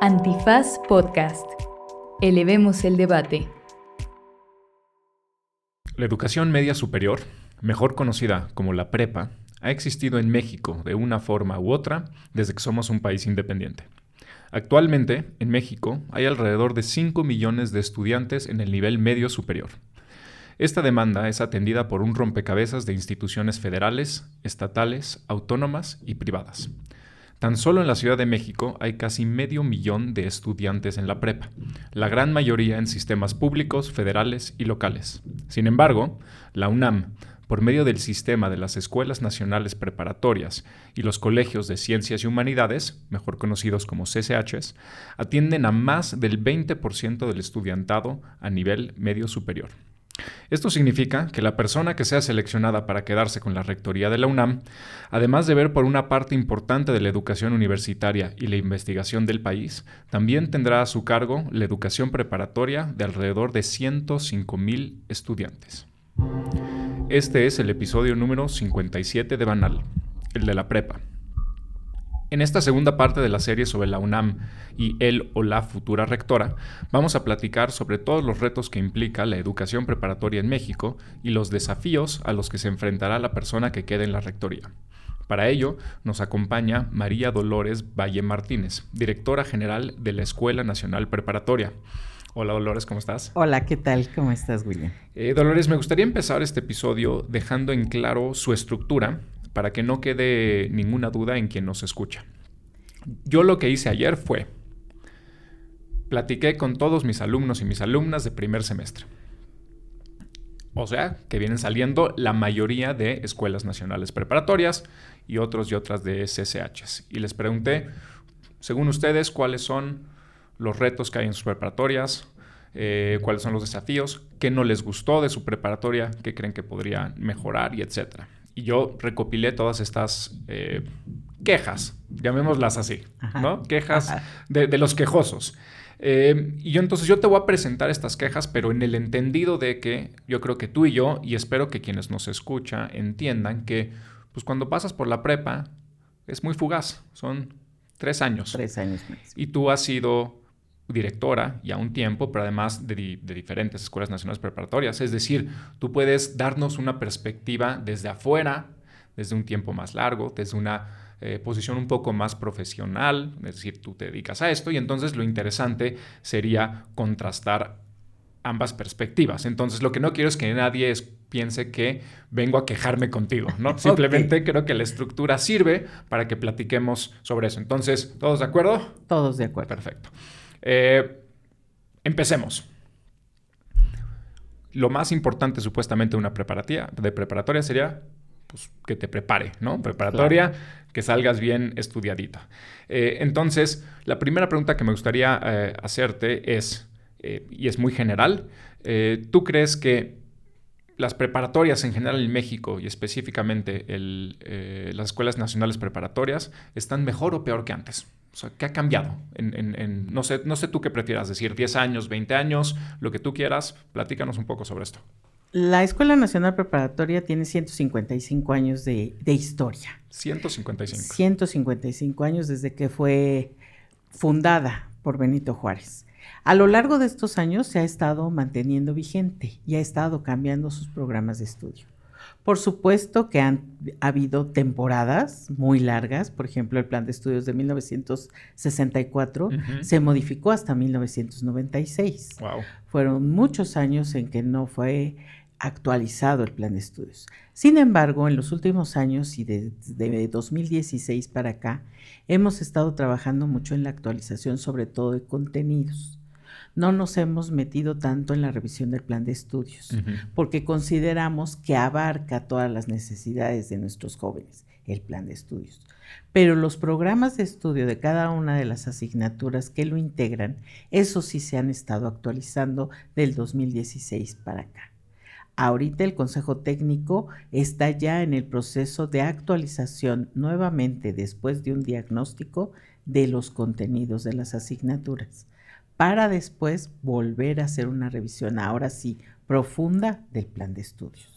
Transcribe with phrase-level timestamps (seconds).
[0.00, 1.46] Antifaz Podcast.
[2.20, 3.48] Elevemos el debate.
[5.96, 7.20] La educación media superior,
[7.62, 9.30] mejor conocida como la prepa,
[9.60, 13.84] ha existido en México de una forma u otra desde que somos un país independiente.
[14.50, 19.70] Actualmente, en México, hay alrededor de 5 millones de estudiantes en el nivel medio superior.
[20.58, 26.70] Esta demanda es atendida por un rompecabezas de instituciones federales, estatales, autónomas y privadas.
[27.44, 31.20] Tan solo en la Ciudad de México hay casi medio millón de estudiantes en la
[31.20, 31.50] prepa,
[31.92, 35.22] la gran mayoría en sistemas públicos, federales y locales.
[35.48, 36.18] Sin embargo,
[36.54, 41.76] la UNAM, por medio del sistema de las Escuelas Nacionales Preparatorias y los Colegios de
[41.76, 44.74] Ciencias y Humanidades, mejor conocidos como CCHs,
[45.18, 49.68] atienden a más del 20% del estudiantado a nivel medio superior.
[50.50, 54.26] Esto significa que la persona que sea seleccionada para quedarse con la rectoría de la
[54.26, 54.60] UNAM,
[55.10, 59.40] además de ver por una parte importante de la educación universitaria y la investigación del
[59.40, 65.86] país, también tendrá a su cargo la educación preparatoria de alrededor de 105 mil estudiantes.
[67.08, 69.82] Este es el episodio número 57 de Banal,
[70.34, 71.00] el de la prepa.
[72.34, 74.38] En esta segunda parte de la serie sobre la UNAM
[74.76, 76.56] y el o la futura rectora,
[76.90, 81.30] vamos a platicar sobre todos los retos que implica la educación preparatoria en México y
[81.30, 84.72] los desafíos a los que se enfrentará la persona que quede en la rectoría.
[85.28, 91.72] Para ello, nos acompaña María Dolores Valle Martínez, directora general de la Escuela Nacional Preparatoria.
[92.34, 93.30] Hola Dolores, ¿cómo estás?
[93.34, 94.08] Hola, ¿qué tal?
[94.12, 94.90] ¿Cómo estás, William?
[95.14, 99.20] Eh, Dolores, me gustaría empezar este episodio dejando en claro su estructura
[99.54, 102.26] para que no quede ninguna duda en quien nos escucha.
[103.24, 104.48] Yo lo que hice ayer fue,
[106.10, 109.06] platiqué con todos mis alumnos y mis alumnas de primer semestre.
[110.74, 114.82] O sea, que vienen saliendo la mayoría de escuelas nacionales preparatorias
[115.28, 117.06] y otros y otras de SSHs.
[117.08, 117.86] Y les pregunté,
[118.58, 120.08] según ustedes, cuáles son
[120.58, 122.26] los retos que hay en sus preparatorias,
[122.74, 126.64] eh, cuáles son los desafíos, qué no les gustó de su preparatoria, qué creen que
[126.64, 130.84] podría mejorar y etcétera y yo recopilé todas estas eh,
[131.44, 133.02] quejas, llamémoslas así,
[133.40, 133.62] ¿no?
[133.62, 134.14] Quejas
[134.48, 135.56] de, los quejosos.
[135.98, 139.58] Eh, y yo entonces yo te voy a presentar estas quejas, pero en el entendido
[139.58, 143.64] de que yo creo que tú y yo, y espero que quienes nos escuchan entiendan
[143.64, 143.92] que
[144.32, 145.64] pues cuando pasas por la prepa
[146.26, 147.54] es muy fugaz, son
[147.98, 148.52] tres años.
[148.52, 149.02] Tres años
[149.36, 150.43] Y tú has sido
[150.88, 155.00] directora ya un tiempo, pero además de, diferentes escuelas nacionales preparatorias.
[155.00, 158.66] Es decir, tú puedes darnos una perspectiva desde afuera,
[159.16, 163.80] desde un tiempo más largo, desde una eh, posición un poco más profesional, es decir,
[163.80, 167.80] tú te dedicas a esto y entonces lo interesante sería contrastar
[168.42, 169.46] ambas perspectivas.
[169.46, 170.92] Entonces, lo que no quiero es que nadie
[171.30, 173.78] piense que vengo a quejarme contigo, ¿no?
[173.78, 177.58] Simplemente creo que la estructura sirve para que platiquemos sobre eso.
[177.58, 178.94] Entonces, ¿todos de acuerdo?
[179.08, 179.68] Todos de acuerdo.
[179.68, 180.10] Perfecto.
[180.64, 181.20] Eh,
[182.02, 182.66] empecemos.
[184.72, 188.02] Lo más importante supuestamente de una preparatoria, de preparatoria sería
[188.46, 189.80] pues, que te prepare, ¿no?
[189.82, 190.52] Preparatoria,
[190.92, 192.48] que salgas bien estudiadita.
[192.88, 196.88] Eh, entonces, la primera pregunta que me gustaría eh, hacerte es,
[197.22, 198.48] y es muy general,
[199.30, 200.18] ¿tú crees que
[200.98, 207.42] las preparatorias en general en México y específicamente las escuelas nacionales preparatorias están mejor o
[207.42, 208.06] peor que antes?
[208.34, 209.14] O sea, ¿qué ha cambiado?
[209.36, 213.20] En, no, sé, no sé tú qué prefieras decir, 10 años, 20 años, lo que
[213.20, 214.98] tú quieras, platícanos un poco sobre esto.
[215.52, 220.00] La Escuela Nacional Preparatoria tiene 155 años de, de historia.
[220.10, 221.14] 155.
[221.14, 223.52] 155 años desde que fue
[224.10, 226.04] fundada por Benito Juárez.
[226.42, 230.72] A lo largo de estos años se ha estado manteniendo vigente y ha estado cambiando
[230.72, 231.86] sus programas de estudio.
[232.42, 233.64] Por supuesto que han
[234.00, 239.48] habido temporadas muy largas, por ejemplo, el plan de estudios de 1964
[239.80, 242.36] se modificó hasta 1996.
[242.86, 245.16] Fueron muchos años en que no fue
[245.58, 247.26] actualizado el plan de estudios.
[247.52, 251.82] Sin embargo, en los últimos años y desde de 2016 para acá,
[252.28, 256.18] hemos estado trabajando mucho en la actualización, sobre todo de contenidos
[256.74, 259.96] no nos hemos metido tanto en la revisión del plan de estudios,
[260.34, 265.80] porque consideramos que abarca todas las necesidades de nuestros jóvenes, el plan de estudios.
[266.32, 270.56] Pero los programas de estudio de cada una de las asignaturas que lo integran,
[270.90, 274.90] eso sí se han estado actualizando del 2016 para acá.
[275.56, 281.84] Ahorita el Consejo Técnico está ya en el proceso de actualización nuevamente después de un
[281.84, 282.72] diagnóstico
[283.06, 285.46] de los contenidos de las asignaturas
[285.96, 291.28] para después volver a hacer una revisión, ahora sí, profunda del plan de estudios.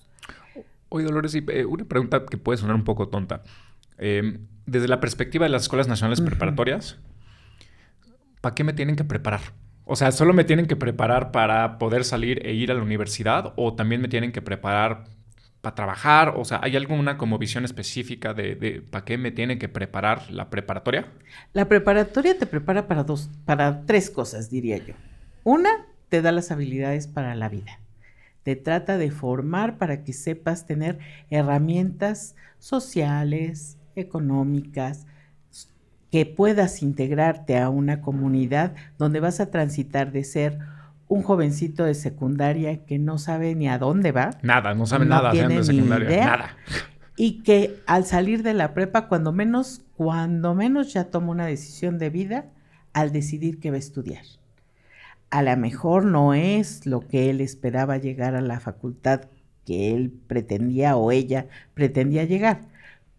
[0.90, 3.44] Oye, Dolores, eh, una pregunta que puede sonar un poco tonta.
[3.98, 6.98] Em, desde la perspectiva de las escuelas nacionales preparatorias,
[8.42, 9.42] ¿para qué me tienen que preparar?
[9.86, 13.54] O sea, ¿solo me tienen que preparar para poder salir e ir a la universidad
[13.56, 15.06] o también me tienen que preparar
[15.76, 16.34] trabajar?
[16.36, 20.30] O sea, ¿hay alguna como visión específica de, de para qué me tiene que preparar
[20.32, 21.08] la preparatoria?
[21.54, 24.94] La preparatoria te prepara para dos, para tres cosas, diría yo.
[25.44, 25.70] Una,
[26.10, 27.80] te da las habilidades para la vida.
[28.44, 31.00] Te trata de formar para que sepas tener
[31.30, 35.06] herramientas sociales, económicas,
[36.12, 40.60] que puedas integrarte a una comunidad donde vas a transitar de ser
[41.08, 44.32] un jovencito de secundaria que no sabe ni a dónde va.
[44.42, 46.58] Nada, no sabe nada de secundaria, nada.
[47.16, 51.98] Y que al salir de la prepa, cuando menos, cuando menos ya toma una decisión
[51.98, 52.46] de vida
[52.94, 54.24] al decidir que va a estudiar.
[55.30, 59.22] A lo mejor no es lo que él esperaba llegar a la facultad
[59.66, 62.62] que él pretendía o ella pretendía llegar,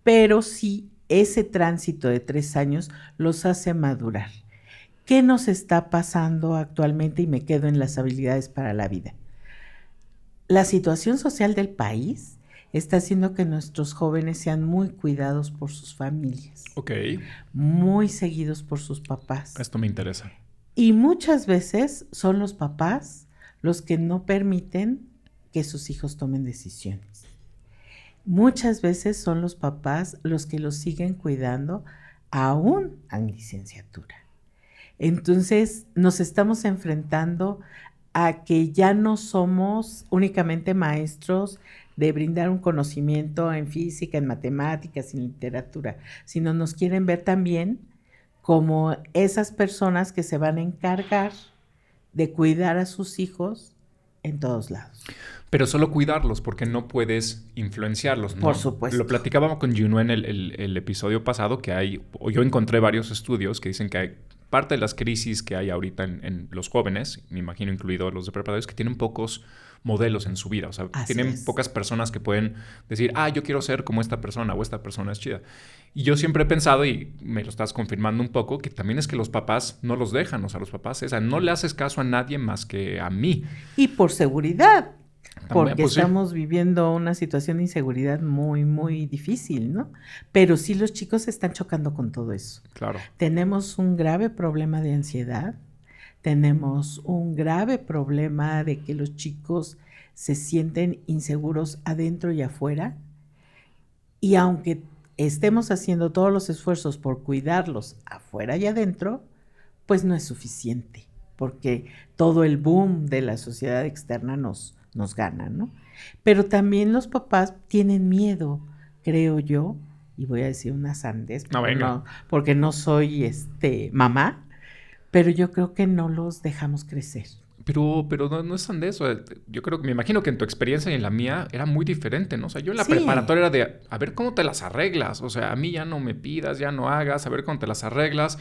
[0.02, 4.30] pero sí ese tránsito de tres años los hace madurar.
[5.08, 7.22] ¿Qué nos está pasando actualmente?
[7.22, 9.14] Y me quedo en las habilidades para la vida.
[10.48, 12.36] La situación social del país
[12.74, 16.62] está haciendo que nuestros jóvenes sean muy cuidados por sus familias.
[16.74, 16.90] Ok.
[17.54, 19.58] Muy seguidos por sus papás.
[19.58, 20.30] Esto me interesa.
[20.74, 23.28] Y muchas veces son los papás
[23.62, 25.08] los que no permiten
[25.54, 27.24] que sus hijos tomen decisiones.
[28.26, 31.82] Muchas veces son los papás los que los siguen cuidando
[32.30, 34.27] aún en licenciatura.
[34.98, 37.60] Entonces nos estamos enfrentando
[38.12, 41.60] a que ya no somos únicamente maestros
[41.96, 47.80] de brindar un conocimiento en física, en matemáticas, en literatura, sino nos quieren ver también
[48.40, 51.32] como esas personas que se van a encargar
[52.12, 53.74] de cuidar a sus hijos
[54.22, 55.04] en todos lados.
[55.50, 58.36] Pero solo cuidarlos, porque no puedes influenciarlos.
[58.36, 58.42] ¿no?
[58.42, 58.98] Por supuesto.
[58.98, 63.60] Lo platicábamos con Juno en el, episodio pasado, que hay, o yo encontré varios estudios
[63.60, 64.16] que dicen que hay
[64.50, 68.32] parte de las crisis que hay ahorita en, los jóvenes, me imagino incluido los de
[68.32, 69.44] preparatorios, que tienen pocos
[69.82, 70.68] modelos en su vida.
[70.68, 72.54] O sea, tienen pocas personas que pueden
[72.88, 75.42] decir, ah, yo quiero ser como esta persona o esta persona es chida.
[75.94, 79.06] Y yo siempre he pensado, y me lo estás confirmando un poco, que también es
[79.06, 81.74] que los papás no los dejan, o sea, los papás, o sea, no le haces
[81.74, 83.44] caso a nadie más que a mí.
[83.76, 84.96] Y por seguridad,
[85.48, 89.92] porque pues estamos viviendo una situación de inseguridad muy, muy difícil, ¿no?
[90.32, 92.62] Pero sí los chicos están chocando con todo eso.
[92.72, 92.98] Claro.
[93.16, 95.54] Tenemos un grave problema de ansiedad,
[96.22, 99.78] tenemos un grave problema de que los chicos
[100.14, 102.96] se sienten inseguros adentro y afuera.
[104.20, 104.82] Y aunque
[105.18, 109.22] estemos haciendo todos los esfuerzos por cuidarlos afuera y adentro,
[109.84, 111.06] pues no es suficiente,
[111.36, 111.86] porque
[112.16, 115.70] todo el boom de la sociedad externa nos, nos gana, ¿no?
[116.22, 118.60] Pero también los papás tienen miedo,
[119.02, 119.76] creo yo,
[120.18, 121.44] y voy a decir una sandez,
[122.28, 124.44] porque no soy este mamá,
[125.10, 127.26] pero yo creo que no los dejamos crecer.
[127.64, 128.98] Pero, pero no, es sandez.
[129.46, 131.84] Yo creo que me imagino que en tu experiencia y en la mía era muy
[131.84, 132.46] diferente, ¿no?
[132.46, 135.20] O sea, yo en la preparatoria era de a ver cómo te las arreglas.
[135.20, 137.66] O sea, a mí ya no me pidas, ya no hagas, a ver cómo te
[137.66, 138.38] las arreglas.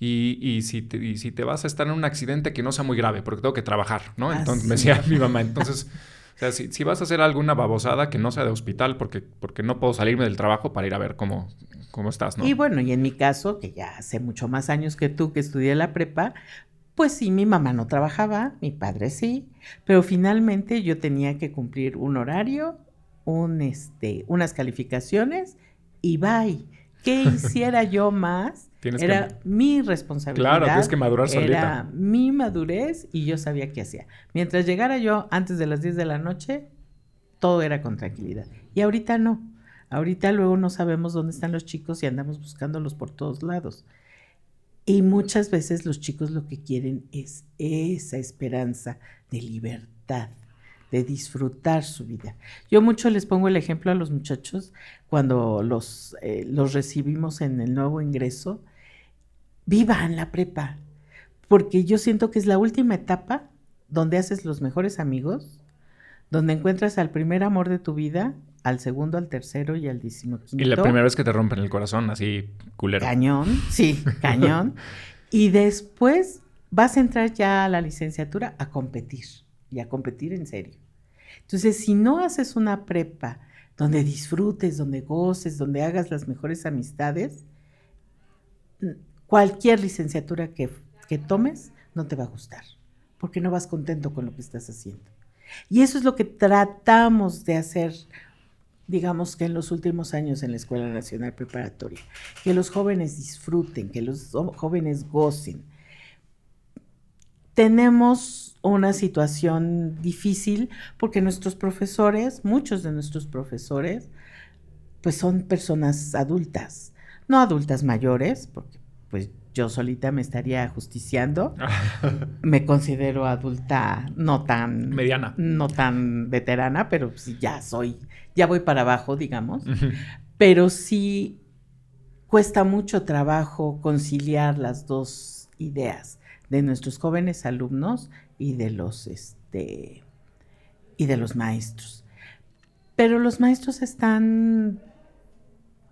[0.00, 2.70] Y, y, si te, y si te vas a estar en un accidente que no
[2.70, 4.32] sea muy grave, porque tengo que trabajar, ¿no?
[4.32, 5.88] Entonces me decía mi mamá, entonces,
[6.36, 9.22] o sea, si, si, vas a hacer alguna babosada que no sea de hospital, porque,
[9.22, 11.48] porque no puedo salirme del trabajo para ir a ver cómo,
[11.90, 12.46] cómo estás, ¿no?
[12.46, 15.40] Y bueno, y en mi caso, que ya hace mucho más años que tú que
[15.40, 16.32] estudié la prepa,
[16.94, 19.48] pues sí, mi mamá no trabajaba, mi padre sí,
[19.84, 22.76] pero finalmente yo tenía que cumplir un horario,
[23.24, 25.56] un, este, unas calificaciones
[26.02, 26.66] y bye.
[27.08, 28.68] ¿Qué hiciera yo más?
[28.82, 30.50] era mi responsabilidad.
[30.50, 31.58] Claro, tienes que madurar solita.
[31.58, 34.06] Era mi madurez y yo sabía qué hacía.
[34.34, 36.68] Mientras llegara yo antes de las 10 de la noche,
[37.38, 38.46] todo era con tranquilidad.
[38.74, 39.40] Y ahorita no.
[39.90, 43.84] Ahorita luego no sabemos dónde están los chicos y andamos buscándolos por todos lados.
[44.84, 48.98] Y muchas veces los chicos lo que quieren es esa esperanza
[49.30, 50.30] de libertad,
[50.90, 52.34] de disfrutar su vida.
[52.70, 54.72] Yo mucho les pongo el ejemplo a los muchachos
[55.08, 58.60] cuando los, eh, los recibimos en el nuevo ingreso,
[59.66, 60.76] vivan la prepa,
[61.46, 63.44] porque yo siento que es la última etapa
[63.88, 65.60] donde haces los mejores amigos,
[66.30, 70.62] donde encuentras al primer amor de tu vida, al segundo, al tercero y al decimoquinto.
[70.62, 73.04] Y la primera vez que te rompen el corazón, así culero.
[73.04, 74.74] Cañón, sí, cañón.
[75.30, 76.40] y después
[76.70, 79.24] vas a entrar ya a la licenciatura a competir
[79.70, 80.74] y a competir en serio.
[81.42, 83.40] Entonces, si no haces una prepa
[83.76, 87.44] donde disfrutes, donde goces, donde hagas las mejores amistades,
[89.26, 90.70] cualquier licenciatura que,
[91.26, 92.64] tomes no te va a gustar,
[93.18, 95.04] porque no vas contento con lo que estás haciendo.
[95.70, 97.94] Y eso es lo que tratamos de hacer,
[98.86, 102.00] digamos que en los últimos años en la Escuela Nacional Preparatoria,
[102.44, 105.62] que los jóvenes disfruten, que los jóvenes gocen,
[107.58, 114.08] tenemos una situación difícil porque nuestros profesores, muchos de nuestros profesores,
[115.00, 116.92] pues son personas adultas,
[117.26, 118.78] no adultas mayores, porque
[119.10, 121.56] pues yo solita me estaría justiciando.
[122.42, 127.96] me considero adulta no tan mediana, no tan veterana, pero sí ya soy,
[128.36, 129.64] ya voy para abajo, digamos.
[130.36, 131.40] Pero sí
[132.28, 136.17] cuesta mucho trabajo conciliar las dos ideas
[136.50, 140.02] de nuestros jóvenes alumnos y de los este
[140.96, 142.04] y de los maestros.
[142.96, 144.80] Pero los maestros están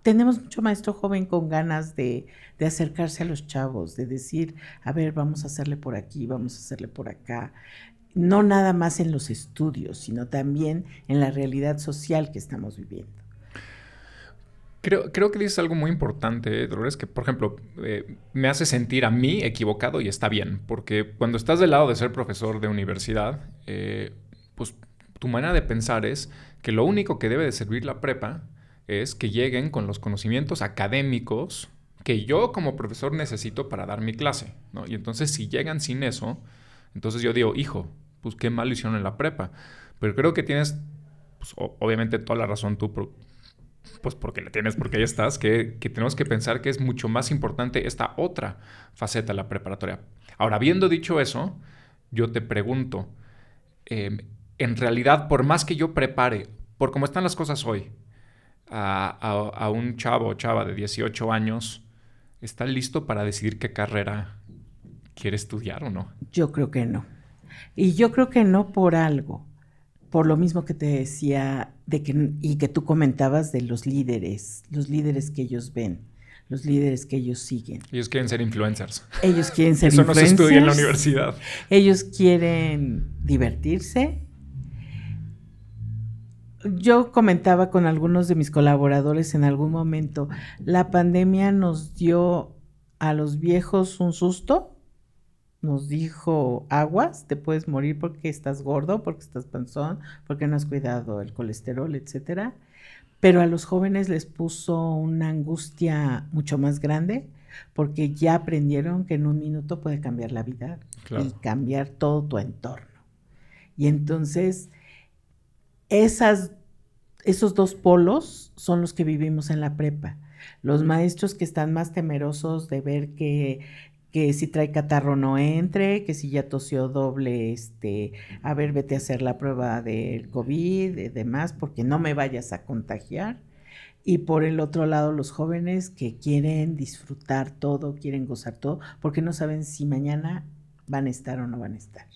[0.03, 4.93] tenemos mucho maestro joven con ganas de, de, acercarse a los chavos, de decir, a
[4.93, 7.51] ver, vamos a hacerle por aquí, vamos a hacerle por acá.
[8.13, 13.16] No nada más en los estudios, sino también en la realidad social que estamos viviendo.
[14.81, 19.05] Creo, creo que dices algo muy importante, Dolores, que por ejemplo eh, me hace sentir
[19.05, 22.67] a mí equivocado y está bien, porque cuando estás del lado de ser profesor de
[22.67, 24.13] universidad, eh,
[24.55, 24.75] pues
[25.19, 26.31] tu manera de pensar es
[26.61, 28.43] que lo único que debe de servir la prepa
[28.87, 31.69] es que lleguen con los conocimientos académicos
[32.03, 34.85] que yo como profesor necesito para dar mi clase, ¿no?
[34.87, 36.41] Y entonces si llegan sin eso,
[36.95, 37.87] entonces yo digo, hijo,
[38.21, 39.51] pues qué mal hicieron en la prepa.
[39.99, 40.77] Pero creo que tienes,
[41.37, 42.93] pues, obviamente toda la razón tú,
[44.01, 47.31] pues porque la tienes, porque ahí estás, que, tenemos que pensar que es mucho más
[47.31, 48.59] importante esta otra
[48.93, 50.01] faceta la preparatoria.
[50.37, 51.59] Ahora, habiendo dicho eso,
[52.11, 53.09] yo te pregunto,
[53.85, 54.19] em,
[54.57, 57.91] en realidad, por más que yo prepare, por cómo están las cosas hoy,
[58.69, 61.85] a, un chavo o chava de 18 años,
[62.41, 64.39] ¿está listo para decidir qué carrera
[65.15, 66.11] quiere estudiar o no?
[66.31, 67.05] Yo creo que no.
[67.75, 69.45] Y yo creo que no por algo,
[70.09, 74.63] por lo mismo que te decía de que, y que tú comentabas de los líderes,
[74.69, 76.01] los líderes que ellos ven,
[76.49, 77.81] los líderes que ellos siguen.
[77.91, 79.03] Ellos quieren ser influencers.
[79.23, 80.27] Ellos quieren ser Eso influencers.
[80.27, 81.35] Eso no se estudia en la universidad.
[81.69, 84.27] Ellos quieren divertirse,
[86.75, 90.27] yo comentaba con algunos de mis colaboradores en algún momento,
[90.59, 92.55] la pandemia nos dio
[92.99, 94.76] a los viejos un susto,
[95.67, 100.65] nos dijo aguas, te puedes morir porque estás gordo, porque estás panzón, porque no has
[100.65, 102.53] cuidado el colesterol, etcétera.
[103.19, 107.27] Pero a los jóvenes les puso una angustia mucho más grande
[107.73, 112.37] porque ya aprendieron que en un minuto puede cambiar la vida y cambiar todo tu
[112.37, 112.87] entorno.
[113.75, 114.69] Y entonces
[115.89, 116.51] esas,
[117.23, 120.17] esos dos polos son los que vivimos en la prepa.
[120.61, 123.61] Los maestros que están más temerosos de ver que,
[124.17, 128.95] que si trae catarro no entre, que si ya tosió doble, este, a ver, vete
[128.95, 133.37] a hacer la prueba del COVID y demás, porque no me vayas a contagiar.
[134.03, 139.21] Y por el otro lado, los jóvenes que quieren disfrutar todo, quieren gozar todo, porque
[139.21, 140.47] no saben si mañana
[140.87, 142.07] van a estar o no van a estar.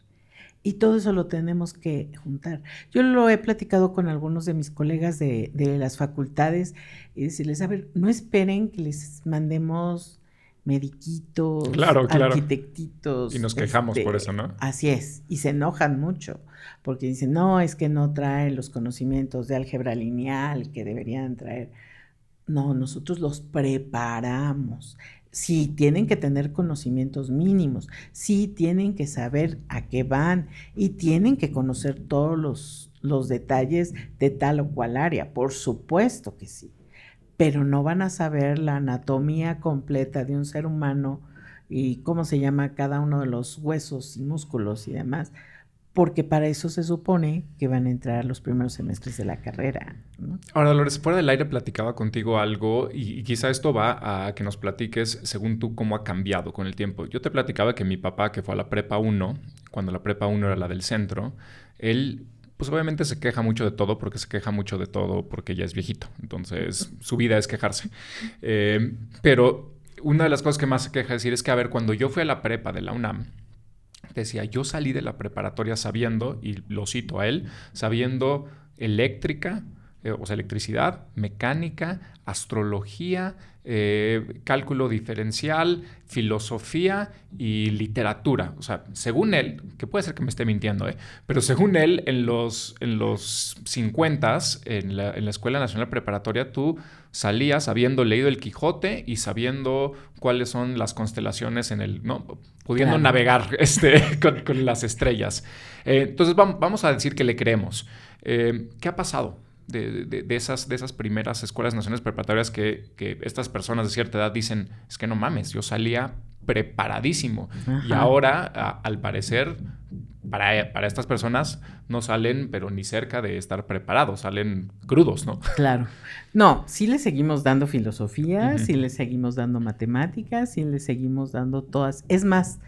[0.64, 2.64] Y todo eso lo tenemos que juntar.
[2.90, 6.74] Yo lo he platicado con algunos de mis colegas de, las facultades
[7.14, 10.21] y decirles, a ver, no esperen que les mandemos
[10.64, 13.34] mediquitos, claro, arquitectitos.
[13.36, 14.54] Y nos quejamos por este, eso, ¿no?
[14.60, 16.40] Así es, y se enojan mucho,
[16.82, 21.72] porque dicen, no, es que no traen los conocimientos de álgebra lineal que deberían traer.
[22.48, 24.98] No, nosotros los preparamos
[25.32, 31.38] sí tienen que tener conocimientos mínimos, sí tienen que saber a qué van y tienen
[31.38, 36.72] que conocer todos los, los detalles de tal o cual área, por supuesto que sí,
[37.42, 41.22] pero no van a saber la anatomía completa de un ser humano
[41.70, 45.34] y cómo se llama cada uno de los huesos y músculos y demás
[45.94, 49.96] porque para eso se supone que van a entrar los primeros semestres de la carrera.
[50.54, 54.56] Ahora, Dolores, fuera del aire platicaba contigo algo y, quizá esto va a que nos
[54.56, 57.08] platiques según tú cómo ha cambiado con el tiempo.
[57.08, 59.38] Yo te platicaba que mi papá, que fue a la prepa 1,
[59.72, 61.34] cuando la prepa 1 era la del centro,
[61.80, 62.28] él
[62.62, 65.66] pues obviamente se queja mucho de todo porque se queja mucho de todo porque ya
[65.66, 66.06] es viejito.
[66.22, 67.90] Entonces, su vida es quejarse.
[68.44, 71.70] Eh, pero una de las cosas que más se queja decir es que, a ver,
[71.70, 73.32] cuando yo fui a la prepa de la UNAM,
[74.14, 79.64] decía, yo salí de la preparatoria sabiendo, y lo cito a él, sabiendo eléctrica,
[80.04, 88.56] eh, o sea, electricidad, mecánica, astrología, eh, cálculo diferencial, filosofía y literatura.
[88.58, 90.98] O sea, según él, que puede ser que me esté mintiendo, ¿eh?
[91.28, 96.52] pero según él, en los, en los 50, en la, en la Escuela Nacional Preparatoria,
[96.52, 96.80] tú
[97.12, 102.40] salías habiendo leído el Quijote y sabiendo cuáles son las constelaciones en el, ¿no?
[102.66, 105.44] Pudiendo navegar este, con, las estrellas.
[105.86, 107.88] Eh, entonces vamos a decir que le creemos.
[108.24, 109.40] ¿Qué ha pasado?
[109.68, 114.32] De, esas, de esas primeras escuelas nacionales preparatorias que, que, estas personas de cierta edad
[114.32, 116.16] dicen, es que no mames, yo salía
[116.46, 117.50] preparadísimo.
[117.88, 118.44] Y ahora,
[118.84, 119.58] al parecer,
[120.30, 125.40] para, para, estas personas no salen, pero ni cerca de estar preparados, salen crudos, ¿no?
[125.56, 125.88] Claro.
[126.34, 131.64] No, sí le seguimos dando filosofía, sí le seguimos dando matemáticas, sí le seguimos dando
[131.64, 132.06] todas.
[132.08, 132.60] Es más,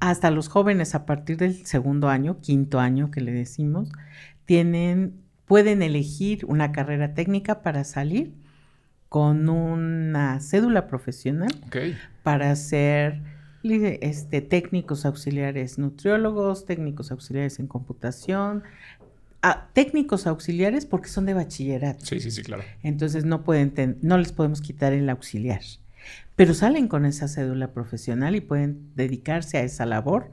[0.00, 3.90] hasta los jóvenes a partir del segundo año, quinto año que le decimos,
[4.44, 8.32] tienen, pueden elegir una carrera técnica para salir
[9.08, 11.54] con una cédula profesional
[12.22, 13.22] para ser
[13.62, 18.62] este, técnicos auxiliares nutriólogos, técnicos auxiliares en computación,
[19.42, 22.04] ah, técnicos auxiliares porque son de bachillerato.
[22.04, 22.62] Sí, sí, sí, claro.
[22.82, 25.62] Entonces no pueden, no les podemos quitar el auxiliar,
[26.34, 30.30] pero salen con esa cédula profesional y pueden dedicarse a esa labor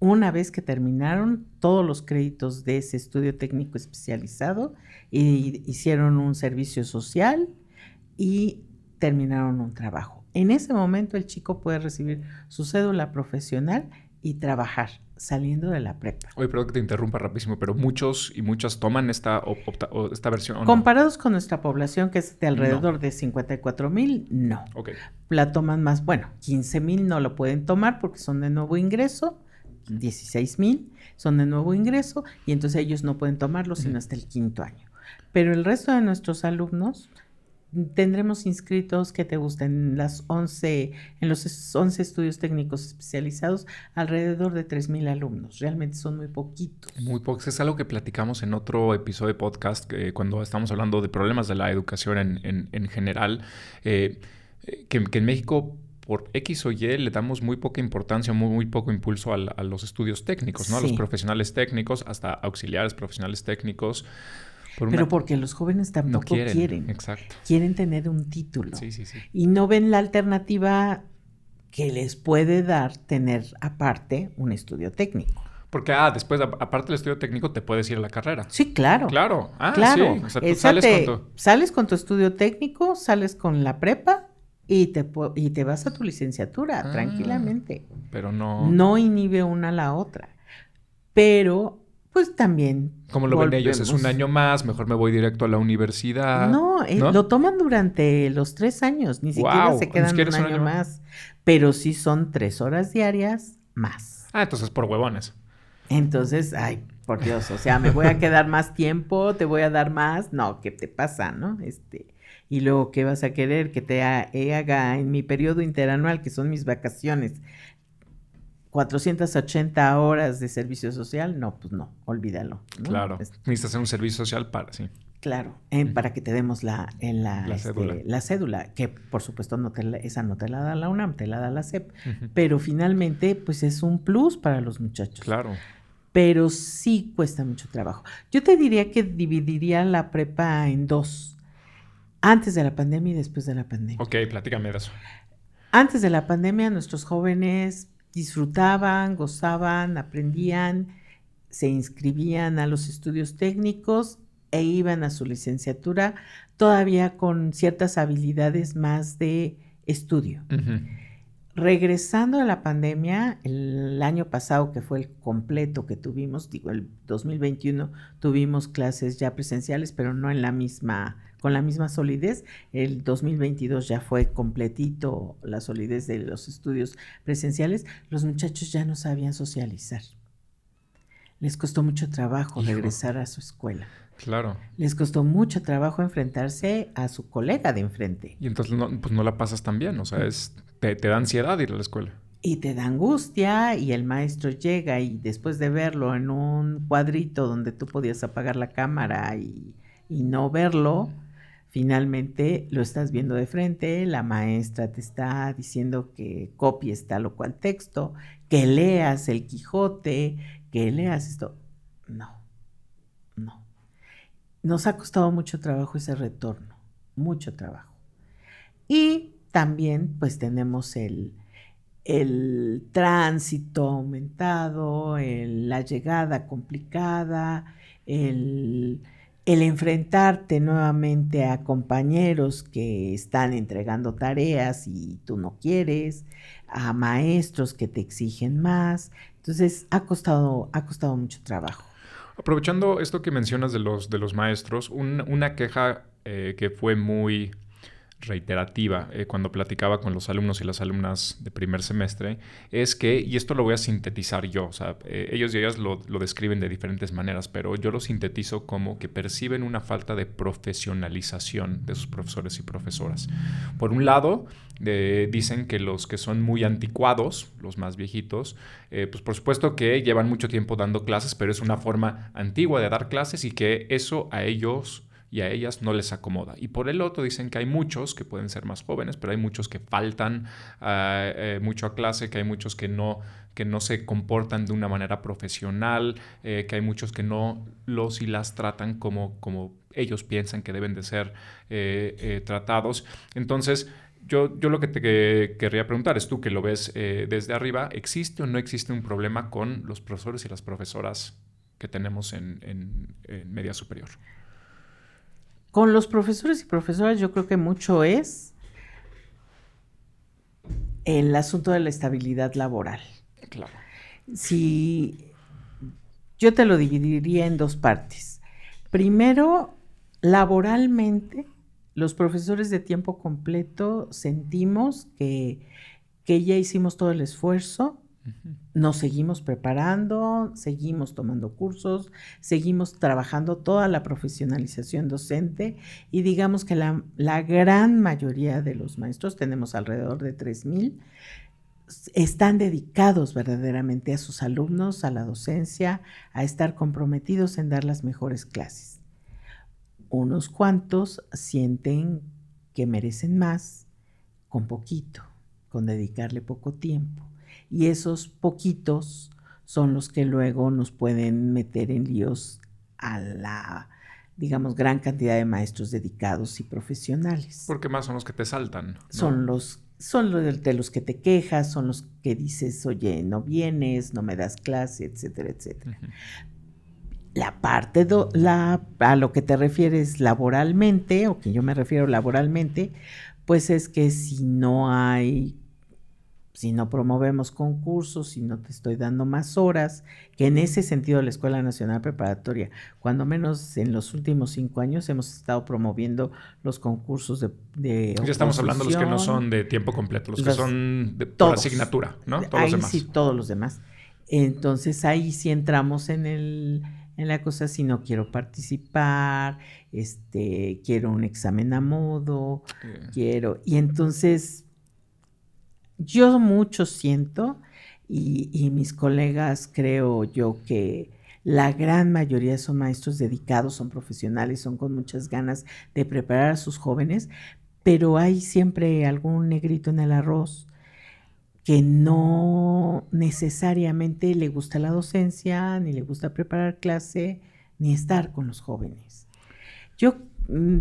[0.00, 4.74] una vez que terminaron todos los créditos de ese estudio técnico especializado
[5.10, 7.48] y hicieron un servicio social
[8.16, 8.62] y
[8.98, 10.24] terminaron un trabajo.
[10.32, 13.90] En ese momento el chico puede recibir su cédula profesional
[14.22, 16.30] y trabajar saliendo de la prepa.
[16.36, 19.42] Oye, perdón que te interrumpa rapidísimo, pero muchos y muchas toman esta,
[20.12, 20.64] esta versión.
[20.64, 24.64] Comparados con nuestra población, que es de alrededor de 54 mil, no.
[24.74, 24.94] Okay.
[25.28, 29.42] La toman más, bueno, 15 mil no lo pueden tomar porque son de nuevo ingreso,
[29.98, 34.26] 16 mil son de nuevo ingreso y entonces ellos no pueden tomarlo sino hasta el
[34.26, 34.90] quinto año.
[35.32, 37.10] Pero el resto de nuestros alumnos
[37.94, 44.66] tendremos inscritos que te gusten las 11, en los 11 estudios técnicos especializados, alrededor de
[44.66, 45.60] 3.000 alumnos.
[45.60, 46.92] Realmente son muy poquitos.
[47.00, 47.46] Muy pocos.
[47.46, 51.54] Es algo que platicamos en otro episodio de podcast cuando estamos hablando de problemas de
[51.54, 53.42] la educación en, general,
[53.84, 54.20] eh,
[54.88, 55.76] que, en México
[56.10, 59.84] por X o Y le damos muy poca importancia, muy, muy poco impulso a, los
[59.84, 60.78] estudios técnicos, ¿no?
[60.78, 64.04] A los profesionales técnicos, hasta auxiliares profesionales técnicos.
[64.76, 67.36] Pero porque los jóvenes tampoco quieren, Exacto.
[67.46, 68.76] Quieren tener un título.
[68.76, 69.20] Sí, sí, sí.
[69.32, 71.04] Y no ven la alternativa
[71.70, 75.44] que les puede dar tener aparte un estudio técnico.
[75.70, 78.46] Porque, ah, después, aparte del estudio técnico, te puedes ir a la carrera.
[78.48, 79.06] Sí, claro.
[79.06, 79.52] Claro.
[79.60, 80.16] Ah, claro.
[80.16, 80.24] sí.
[80.24, 81.24] O sea, tú sales, con tu...
[81.36, 84.29] sales con tu estudio técnico, sales con la prepa
[84.72, 85.04] y te,
[85.34, 87.84] y te vas a tu licenciatura ah, tranquilamente.
[88.12, 88.70] Pero no.
[88.70, 90.28] No inhibe una a la otra.
[91.12, 91.80] Pero
[92.12, 92.92] pues también.
[93.10, 96.48] Como lo ven ellos, es un año más, mejor me voy directo a la universidad.
[96.48, 101.02] No, eh, lo toman durante los tres años, ni siquiera se quedan un, año, más.
[101.42, 104.28] Pero sí son tres horas diarias más.
[104.32, 105.34] Ah, entonces por huevones.
[105.88, 109.70] Entonces, ay, por Dios, o sea, me voy a quedar más tiempo, te voy a
[109.70, 110.32] dar más.
[110.32, 111.58] No, ¿qué te pasa, no?
[111.60, 112.14] Este,
[112.50, 116.50] y luego, ¿qué vas a querer que te haga en mi periodo interanual, que son
[116.50, 117.40] mis vacaciones?
[118.70, 122.60] 480 horas de servicio social, no, pues no, olvídalo.
[122.82, 124.88] Claro, necesitas hacer un servicio social para, sí.
[125.20, 125.58] Claro,
[125.92, 128.72] para que te demos la, en la, este, la, cédula.
[128.72, 131.50] que por supuesto no te esa no te la da la UNAM, te la da
[131.50, 131.92] la CEP,
[132.32, 135.20] pero finalmente pues es un plus para los muchachos.
[135.20, 135.54] Claro.
[136.12, 138.02] Pero sí cuesta mucho trabajo.
[138.32, 141.29] Yo te diría que dividiría la prepa en dos,
[142.20, 144.02] antes de la pandemia y después de la pandemia.
[144.02, 144.92] Ok, platícame de eso.
[145.72, 150.88] Antes de la pandemia nuestros jóvenes disfrutaban, gozaban, aprendían,
[151.48, 154.18] se inscribían a los estudios técnicos
[154.50, 156.14] e iban a su licenciatura
[156.56, 159.56] todavía con ciertas habilidades más de
[159.86, 160.42] estudio.
[161.54, 166.88] Regresando a la pandemia, el año pasado que fue el completo que tuvimos, digo, el
[167.06, 172.44] 2021 tuvimos clases ya presenciales, pero no en la misma con la misma solidez.
[172.72, 177.86] El 2022 ya fue completito la solidez de los estudios presenciales.
[178.10, 180.02] Los muchachos ya no sabían socializar.
[181.40, 183.88] Les costó mucho trabajo regresar a su escuela.
[184.22, 184.56] Claro.
[184.76, 188.36] Les costó mucho trabajo enfrentarse a su colega de enfrente.
[188.38, 191.58] Y entonces no, pues no la pasas tan bien, o sea, es, te, da ansiedad
[191.58, 192.12] ir a la escuela.
[192.42, 197.46] Y te da angustia y el maestro llega y después de verlo en un cuadrito
[197.46, 199.74] donde tú podías apagar la cámara y,
[200.10, 201.10] y no verlo,
[201.70, 207.36] Finalmente lo estás viendo de frente, la maestra te está diciendo que copies tal o
[207.36, 208.12] cual texto,
[208.48, 210.36] que leas el Quijote,
[210.72, 211.56] que leas esto.
[212.08, 212.42] No,
[213.36, 213.64] no.
[214.64, 216.74] Nos ha costado mucho trabajo ese retorno,
[217.14, 217.94] mucho trabajo.
[218.88, 221.32] Y también pues tenemos el,
[222.04, 229.02] el tránsito aumentado, la llegada complicada, el
[229.52, 236.24] el enfrentarte nuevamente a compañeros que están entregando tareas y tú no quieres,
[236.68, 239.10] a maestros que te exigen más.
[239.38, 241.82] Entonces, ha costado, ha costado mucho trabajo.
[242.36, 247.50] Aprovechando esto que mencionas de los, de los maestros, una queja eh, que fue muy
[248.20, 252.38] reiterativa eh, cuando platicaba con los alumnos y las alumnas de primer semestre
[252.70, 255.78] es que, y esto lo voy a sintetizar yo, o sea, eh, ellos y ellas
[255.78, 260.26] lo, describen de diferentes maneras, pero yo lo sintetizo como que perciben una falta de
[260.26, 263.28] profesionalización de sus profesores y profesoras.
[263.78, 264.46] Por un lado,
[264.80, 268.56] dicen que los que son muy anticuados, los más viejitos,
[268.90, 272.80] eh, pues por supuesto que llevan mucho tiempo dando clases, pero es una forma antigua
[272.80, 276.54] de dar clases y que eso a ellos y a ellas no les acomoda.
[276.58, 279.36] Y por el otro dicen que hay muchos que pueden ser más jóvenes, pero hay
[279.36, 280.46] muchos que faltan
[280.80, 283.20] ah, eh, mucho a clase, que hay muchos que no,
[283.54, 288.22] que no se comportan de una manera profesional, eh, que hay muchos que no los
[288.22, 291.32] y las tratan como, como ellos piensan que deben de ser
[291.68, 293.04] eh, tratados.
[293.34, 293.88] Entonces,
[294.26, 298.42] yo, yo, lo que te querría preguntar es tú que lo ves desde arriba, ¿existe
[298.42, 301.38] o no existe un problema con los profesores y las profesoras
[301.78, 304.10] que tenemos en, en media superior?
[305.70, 308.54] Con los profesores y profesoras yo creo que mucho es
[311.04, 313.00] el asunto de la estabilidad laboral.
[313.48, 313.72] Claro.
[314.34, 315.30] Si
[316.40, 318.40] yo te lo dividiría en dos partes.
[318.90, 319.74] Primero,
[320.22, 321.46] laboralmente,
[321.94, 325.68] los profesores de tiempo completo sentimos que,
[326.24, 328.00] que ya hicimos todo el esfuerzo
[328.74, 335.76] nos seguimos preparando, seguimos tomando cursos, seguimos trabajando toda la profesionalización docente
[336.10, 340.98] y digamos que la, gran mayoría de los maestros, tenemos alrededor de 3.000,
[342.14, 346.02] están dedicados verdaderamente a sus alumnos, a la docencia,
[346.32, 349.00] a estar comprometidos en dar las mejores clases.
[350.08, 352.20] Unos cuantos sienten
[352.74, 353.86] que merecen más
[354.48, 355.22] con poquito,
[355.68, 357.29] con dedicarle poco tiempo
[357.70, 359.30] y esos poquitos
[359.64, 362.60] son los que luego nos pueden meter en líos
[362.98, 363.88] a la,
[364.36, 367.64] digamos, gran cantidad de maestros dedicados y profesionales.
[367.66, 368.98] Porque más son los que te saltan.
[369.10, 373.42] Son los son los de los que te quejas, son los que dices, oye, no
[373.42, 375.98] vienes, no me das clase, etcétera, etcétera.
[377.34, 382.92] La parte, la, a lo que te refieres laboralmente, o que yo me refiero laboralmente,
[383.44, 385.59] pues es que si no hay
[386.60, 390.04] si no promovemos concursos, si no te estoy dando más horas,
[390.36, 392.68] que en ese sentido la Escuela Nacional Preparatoria,
[392.98, 397.40] cuando menos en los últimos cinco años hemos estado promoviendo los concursos
[397.76, 398.14] de...
[398.14, 401.24] ya estamos hablando de los que no son de tiempo completo, los, que son de
[401.24, 402.42] por asignatura, ¿no?
[402.42, 402.90] Todos ahí los demás.
[402.90, 403.80] sí, todos los demás.
[404.28, 406.82] Entonces ahí sí entramos en el
[407.16, 409.58] en la cosa si no quiero participar,
[409.92, 412.64] este, quiero un examen a modo,
[413.12, 414.66] quiero, y entonces
[416.04, 417.60] yo mucho siento
[418.08, 421.10] y, mis colegas creo yo que
[421.44, 426.56] la gran mayoría son maestros dedicados, son profesionales, son con muchas ganas de preparar a
[426.56, 427.28] sus jóvenes,
[427.82, 430.66] pero hay siempre algún negrito en el arroz
[431.64, 437.40] que no necesariamente le gusta la docencia, ni le gusta preparar clase,
[437.78, 439.26] ni estar con los jóvenes.
[439.96, 440.16] Yo
[440.48, 440.78] mm,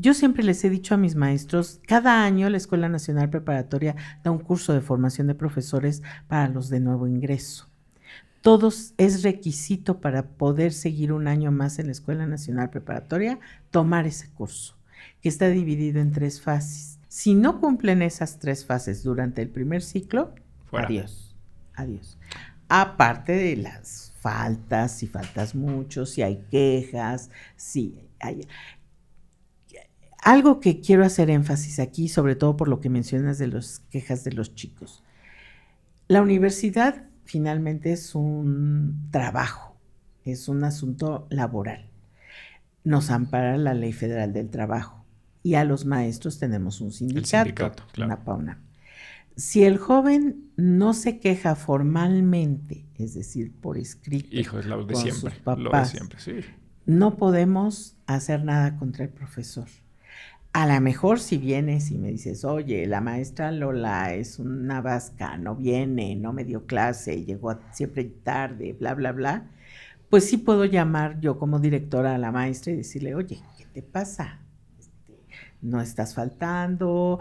[0.00, 4.30] yo siempre les he dicho a mis maestros, cada año la Escuela Nacional Preparatoria da
[4.30, 7.68] un curso de formación de profesores para los de nuevo ingreso.
[8.40, 13.38] Todos es requisito para poder seguir un año más en la Escuela Nacional Preparatoria,
[13.70, 14.74] tomar ese curso,
[15.20, 16.98] que está dividido en tres fases.
[17.08, 20.34] Si no cumplen esas tres fases durante el primer ciclo,
[20.72, 21.36] adiós,
[21.74, 22.16] adiós.
[22.68, 28.46] Aparte de las faltas, si faltas mucho, si hay quejas, si hay
[30.22, 34.24] algo que quiero hacer énfasis aquí, sobre todo por lo que mencionas de las quejas
[34.24, 35.02] de los chicos.
[36.08, 39.76] La universidad finalmente es un trabajo,
[40.24, 41.88] es un asunto laboral.
[42.82, 45.04] Nos ampara la Ley Federal del Trabajo
[45.42, 48.60] y a los maestros tenemos un sindicato, una pauna.
[49.36, 54.96] Si el joven no se queja formalmente, es decir, por escrito, Hijo, es lo de
[54.96, 56.40] siempre, lo de siempre, sí.
[56.84, 59.68] no podemos hacer nada contra el profesor.
[60.52, 65.36] A lo mejor si vienes y me dices, oye, la maestra Lola es una vasca,
[65.36, 69.44] no viene, no me dio clase, llegó siempre tarde, bla, bla, bla,
[70.08, 73.82] pues sí puedo llamar yo como directora a la maestra y decirle, oye, ¿qué te
[73.82, 74.40] pasa?
[74.80, 75.20] Este,
[75.62, 77.20] no estás faltando,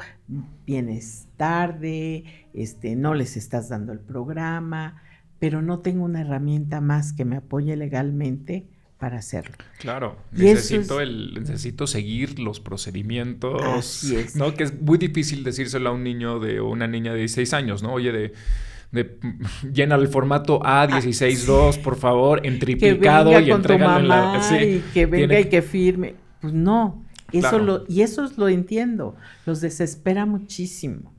[0.65, 2.23] vienes tarde,
[2.55, 5.03] este, no les estás dando el programa,
[5.37, 8.65] pero no tengo una herramienta más que me apoye legalmente
[8.99, 9.55] para hacerlo.
[9.79, 14.03] Claro, necesito, el, necesito seguir los procedimientos,
[14.35, 14.53] ¿no?
[14.53, 17.81] Que es muy difícil decírselo a un niño de o una niña de 16 años,
[17.81, 17.93] ¿no?
[17.93, 18.33] Oye,
[18.91, 19.19] de,
[19.73, 24.41] llena el formato A162, por favor, en triplicado que venga y con tu en la...
[24.43, 26.15] sí, y que venga tiene y que firme.
[26.41, 27.63] Pues no, eso Claro.
[27.63, 31.13] lo, y eso lo entiendo, los desespera muchísimo.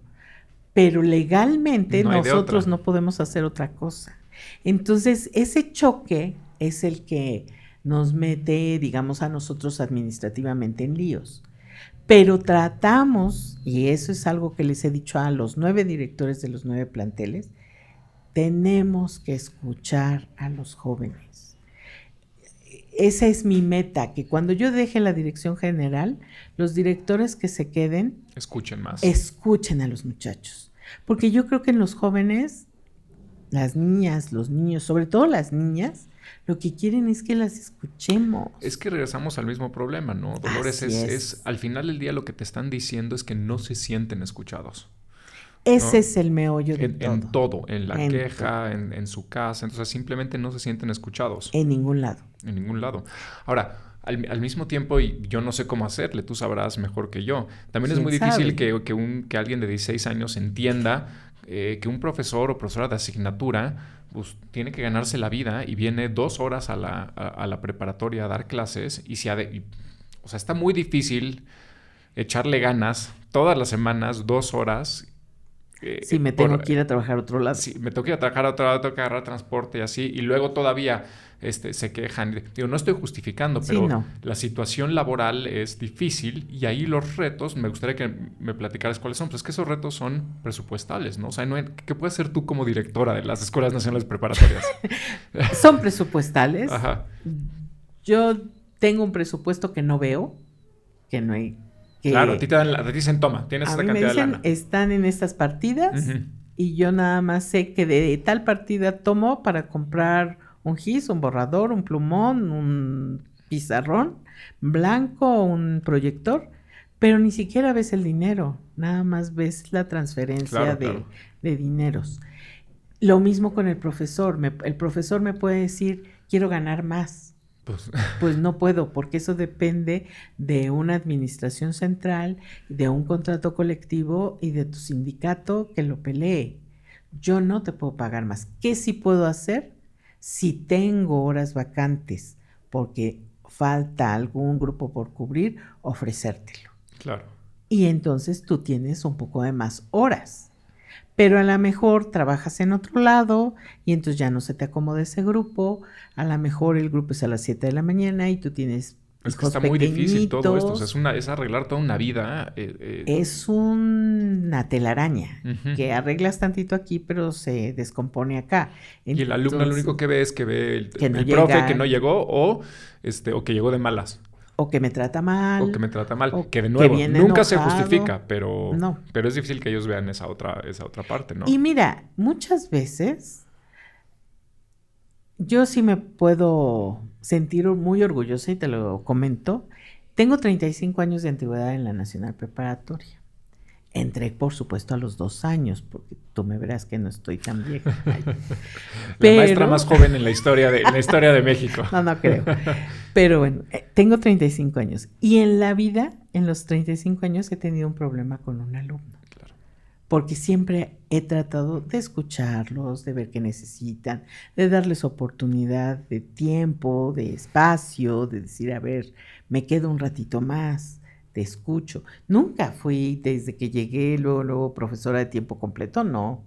[0.75, 4.19] Pero legalmente No de nosotros no podemos hacer otra cosa.
[4.65, 7.47] Entonces, ese choque es el que
[7.85, 11.43] nos mete, digamos, a nosotros administrativamente en líos.
[12.07, 16.49] Pero tratamos, y eso es algo que les he dicho a los nueve directores de
[16.49, 17.51] los nueve planteles,
[18.33, 21.57] tenemos que escuchar a los jóvenes.
[22.99, 26.19] Esa es mi meta, que cuando yo deje la dirección general,
[26.57, 29.03] los directores que se queden Escuchen más.
[29.03, 30.71] escuchen a los muchachos.
[31.07, 32.67] Porque yo creo que en los jóvenes,
[33.51, 36.09] las niñas, los niños, sobre todo las niñas,
[36.47, 38.49] lo que quieren es que las escuchemos.
[38.61, 40.35] Es que regresamos al mismo problema, ¿no?
[40.39, 41.13] Dolores, es, es.
[41.13, 44.23] es- al final del día lo que te están diciendo es que no se sienten
[44.23, 44.89] escuchados.
[45.65, 45.99] Ese ¿no?
[45.99, 47.13] es el meollo de En, todo.
[47.13, 50.89] en todo, en la En queja, en, en su casa, entonces simplemente no se sienten
[50.89, 52.21] escuchados En ningún lado.
[52.47, 53.05] en ningún lado.
[53.45, 57.25] Ahora, al, al mismo tiempo, y yo no sé cómo hacerle, tú sabrás mejor que
[57.25, 61.09] yo, también es ¿Quién muy difícil que, que, un, que alguien de 16 años entienda
[61.47, 65.75] eh, que un profesor o profesora de asignatura pues, tiene que ganarse la vida y
[65.75, 69.63] viene dos horas a la, a, la preparatoria a dar clases y se ha de-
[70.23, 71.45] o sea, está muy difícil
[72.17, 75.10] echarle ganas todas las semanas, dos horas.
[75.83, 77.55] Eh, Si me por- tengo que ir a trabajar a otro lado.
[77.57, 79.81] Sí, me tengo que ir a trabajar a otro lado, tengo que agarrar transporte y
[79.81, 81.05] así, y luego todavía
[81.41, 82.43] este, se quejan.
[82.55, 84.05] Digo, no estoy justificando, Sí, pero no.
[84.23, 89.17] la situación laboral es difícil y ahí los retos, me gustaría que me platicaras cuáles
[89.17, 91.29] son, pues es que esos retos son presupuestales, ¿no?
[91.29, 94.65] O sea, no hay- ¿qué puedes hacer tú como directora de las escuelas nacionales preparatorias?
[95.55, 96.71] Son presupuestales.
[96.71, 97.07] Ajá,
[98.05, 98.37] Yo
[98.79, 100.37] tengo un presupuesto que no veo,
[101.09, 101.57] que no hay.
[102.03, 104.01] Que claro, a ti te, dan, a ti dicen, toma, tienes a esta mí me
[104.01, 104.41] cantidad de dicen, lana.
[104.45, 106.07] están en estas partidas
[106.57, 111.21] y yo nada más sé que de tal partida tomo para comprar un gis, un
[111.21, 114.19] borrador, un plumón, un pizarrón
[114.61, 116.49] blanco, un proyector,
[116.99, 121.07] pero ni siquiera ves el dinero, nada más ves la transferencia Claro, de, claro.
[121.43, 122.21] de dineros.
[123.01, 127.35] Lo mismo con el profesor, me- el profesor me puede decir, quiero ganar más.
[127.65, 130.07] Pues, Pues no puedo, porque eso depende
[130.39, 136.61] de una administración central, de un contrato colectivo y de tu sindicato que lo pelee.
[137.21, 138.49] Yo no te puedo pagar más.
[138.61, 139.73] ¿Qué sí puedo hacer?
[140.21, 142.37] Si tengo horas vacantes
[142.71, 146.71] porque falta algún grupo por cubrir, ofrecértelo.
[146.99, 147.25] claro.
[147.69, 150.50] Y entonces tú tienes un poco de más horas.
[151.21, 153.55] Pero a lo mejor trabajas en otro lado
[153.85, 155.83] y entonces ya no se te acomoda ese grupo.
[156.17, 158.97] A lo mejor el grupo es a las 7 de la mañana y tú tienes
[159.23, 161.99] Es que está muy difícil todo esto, o sea, es, una, es arreglar toda una
[161.99, 162.55] vida.
[162.57, 165.43] eh, eh, Es una telaraña
[165.77, 168.71] que arreglas tantito aquí, pero se descompone acá.
[169.05, 171.67] Y el alumno lo único que ve es que ve el, Que no el profe
[171.67, 172.63] que no llegó o,
[173.03, 174.21] este, o que llegó de malas.
[174.61, 175.63] O que me trata mal.
[175.63, 176.31] O que me trata mal.
[176.35, 178.99] o Que de nuevo, nunca se justifica, pero, No.
[179.13, 181.47] pero es difícil que ellos vean esa otra, esa otra parte, ¿no?
[181.49, 183.47] Y mira, muchas veces
[185.39, 189.67] yo sí me puedo sentir muy orgullosa y te lo comento.
[190.15, 193.19] Tengo 35 años de antigüedad en la Nacional Preparatoria.
[193.93, 197.65] Entré, por supuesto, a los dos años, porque tú me verás que no estoy tan
[197.65, 197.97] vieja.
[199.19, 201.83] La maestra más joven en la historia de, en la historia de México.
[201.93, 202.45] No, no creo.
[203.13, 205.09] Pero bueno, eh, tengo 35 años.
[205.21, 209.19] Y en la vida, en los 35 años, he tenido un problema con un alumno.
[209.31, 209.55] Claro.
[210.09, 214.25] Porque siempre he tratado de escucharlos, de ver qué necesitan,
[214.57, 219.13] de darles oportunidad de tiempo, de espacio, de decir, a ver,
[219.49, 221.01] me quedo un ratito más,
[221.33, 222.05] te escucho.
[222.29, 226.45] Nunca fui desde que llegué, luego, luego profesora de tiempo completo, no.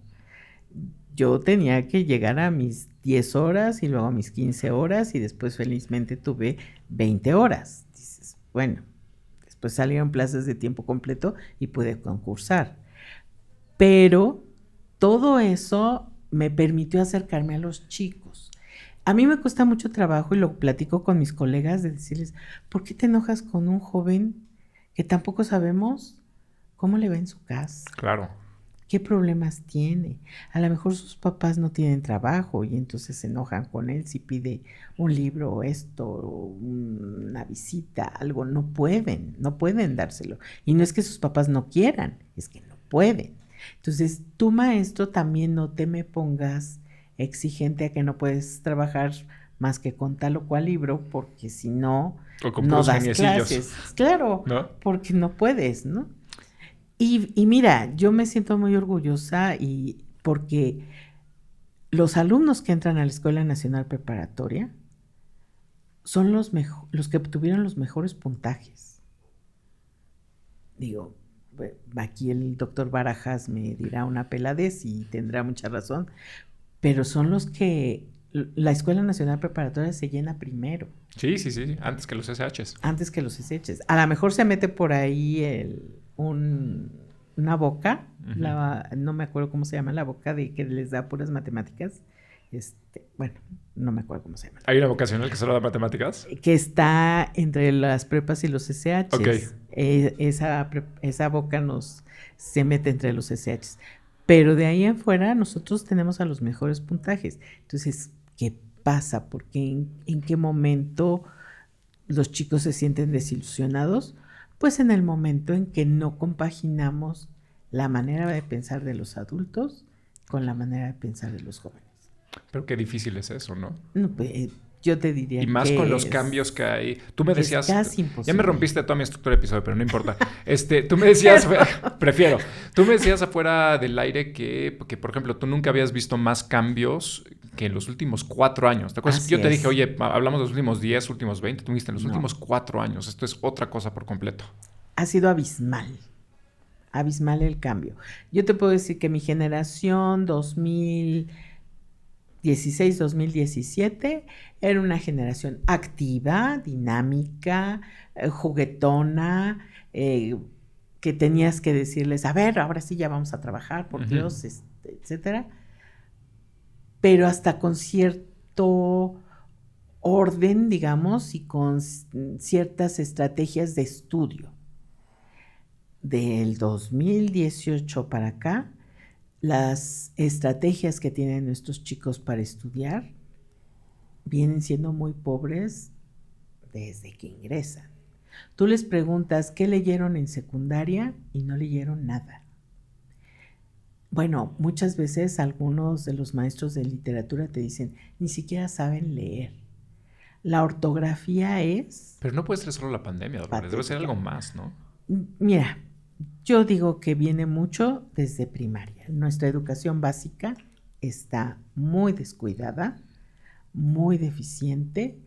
[1.15, 5.19] Yo tenía que llegar a mis 10 horas y luego a mis 15 horas y
[5.19, 6.57] después felizmente tuve
[6.89, 7.85] 20 horas.
[7.91, 8.81] Dices, bueno,
[9.45, 12.77] después salieron plazas de tiempo completo y pude concursar.
[13.77, 14.43] Pero
[14.97, 18.51] todo eso me permitió acercarme a los chicos.
[19.05, 22.33] A mí me cuesta mucho trabajo y lo platico con mis colegas de decirles,
[22.69, 24.47] ¿por qué te enojas con un joven
[24.93, 26.17] que tampoco sabemos
[26.77, 27.91] cómo le va en su casa?
[27.97, 28.29] Claro.
[28.93, 30.19] ¿Qué problemas tiene?
[30.51, 34.19] A lo mejor sus papás no tienen trabajo y entonces se enojan con él si
[34.19, 34.61] pide
[34.99, 38.45] un libro o esto, o una visita, algo.
[38.45, 40.37] No pueden, no pueden dárselo.
[40.63, 43.33] Y no es que sus papás no quieran, es que no pueden.
[43.77, 46.79] Entonces, tu maestro también no te me pongas
[47.17, 49.13] exigente a que no puedes trabajar
[49.57, 52.15] más que con tal o cual libro, porque si no,
[52.61, 53.73] no das clases.
[53.95, 54.69] Claro, ¿no?
[54.83, 56.05] porque no puedes, ¿no?
[57.03, 60.85] Y, y mira, yo me siento muy orgullosa y porque
[61.91, 64.71] los alumnos que entran a la Escuela Nacional Preparatoria
[66.05, 66.53] son los,
[66.91, 69.01] los que obtuvieron los mejores puntajes.
[70.77, 71.17] Digo,
[71.97, 76.09] aquí el doctor Barajas me dirá una peladez y tendrá mucha razón,
[76.79, 80.87] pero son los que la Escuela Nacional Preparatoria se llena primero.
[81.17, 82.75] Sí, sí, sí, antes que los SHs.
[82.81, 83.81] Antes que los SHs.
[83.89, 88.07] A lo mejor se mete por ahí el, una boca,
[88.95, 92.01] no me acuerdo cómo se llama la boca de que les da puras matemáticas.
[92.51, 93.33] Este, bueno,
[93.75, 94.59] no me acuerdo cómo se llama.
[94.65, 96.27] ¿Hay una vocacional que solo da matemáticas?
[96.41, 99.13] Que está entre las prepas y los SHs.
[99.13, 99.27] Ok.
[99.71, 100.69] Eh, esa,
[101.01, 102.03] esa boca nos
[102.37, 103.79] se mete entre los SHs.
[104.25, 107.39] Pero de ahí afuera nosotros tenemos a los mejores puntajes.
[107.61, 109.29] Entonces, ¿qué pasa?
[109.29, 111.23] Porque en, qué momento
[112.07, 114.15] los chicos se sienten desilusionados?
[114.63, 117.27] Pues en el momento en que no compaginamos
[117.69, 119.83] la manera de pensar de los adultos
[120.29, 121.83] con la manera de pensar de los jóvenes.
[122.49, 123.75] Pero qué difícil es eso, ¿no?
[123.93, 124.31] No, pues
[124.81, 127.01] yo te diría Y más con los cambios que hay.
[127.13, 127.67] Tú me decías.
[128.25, 130.15] Ya me rompiste toda mi estructura de episodio, pero no importa.
[130.45, 131.45] Este, tú me decías,
[131.99, 132.37] prefiero.
[132.73, 136.41] Tú me decías afuera del aire que, que, por ejemplo, tú nunca habías visto más
[136.41, 138.93] cambios que en los últimos cuatro años.
[138.93, 139.27] ¿Te acuerdas?
[139.27, 141.63] Yo te dije, oye, hablamos de los últimos diez, últimos veinte.
[141.63, 143.07] Tú me dijiste en los últimos cuatro años.
[143.07, 144.45] Esto es otra cosa por completo.
[144.95, 145.87] Ha sido abismal.
[146.91, 147.95] Abismal el cambio.
[148.31, 151.27] Yo te puedo decir que mi generación 2000
[152.43, 154.23] 16-2017
[154.61, 157.81] era una generación activa, dinámica,
[158.15, 160.35] eh, juguetona, eh,
[160.99, 164.97] que tenías que decirles, a ver, ahora sí ya vamos a trabajar, por Dios, este,
[165.01, 165.47] etcétera.
[167.03, 169.19] Pero hasta con cierto
[169.99, 174.53] orden, digamos, y con ciertas estrategias de estudio.
[176.01, 178.71] Del 2018 para acá,
[179.41, 183.11] las estrategias que tienen nuestros chicos para estudiar
[184.23, 185.91] vienen siendo muy pobres
[186.71, 187.89] desde que ingresan.
[188.55, 192.42] Tú les preguntas qué leyeron en secundaria y no leyeron nada.
[194.13, 199.53] Bueno, muchas veces algunos de los maestros de literatura te dicen, ni siquiera saben leer.
[200.43, 202.17] La ortografía es...
[202.19, 204.71] Pero no puede ser solo la pandemia, Debe ser algo más, ¿no?
[205.39, 205.79] Mira,
[206.45, 209.05] yo digo que viene mucho desde primaria.
[209.09, 210.57] Nuestra educación básica
[211.01, 213.01] está muy descuidada,
[213.73, 215.17] muy deficiente,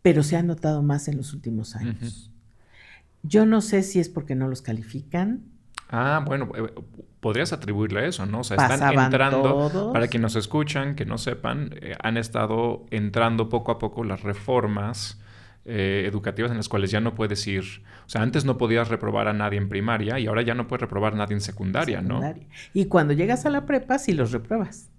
[0.00, 2.32] pero se ha notado más en los últimos años.
[3.22, 5.44] Yo no sé si es porque no los califican.
[5.88, 6.72] Ah, bueno, eh,
[7.20, 8.40] podrías atribuirle a eso, ¿no?
[8.40, 13.48] O sea, están entrando, para quienes nos escuchan, que no sepan, eh, han estado entrando
[13.48, 15.20] poco a poco las reformas
[15.64, 17.64] eh, educativas en las cuales ya no puedes ir,
[18.06, 20.82] o sea, antes no podías reprobar a nadie en primaria y ahora ya no puedes
[20.82, 22.20] reprobar a nadie en secundaria, ¿no?
[22.72, 24.90] Y cuando llegas a la prepa, sí los repruebas.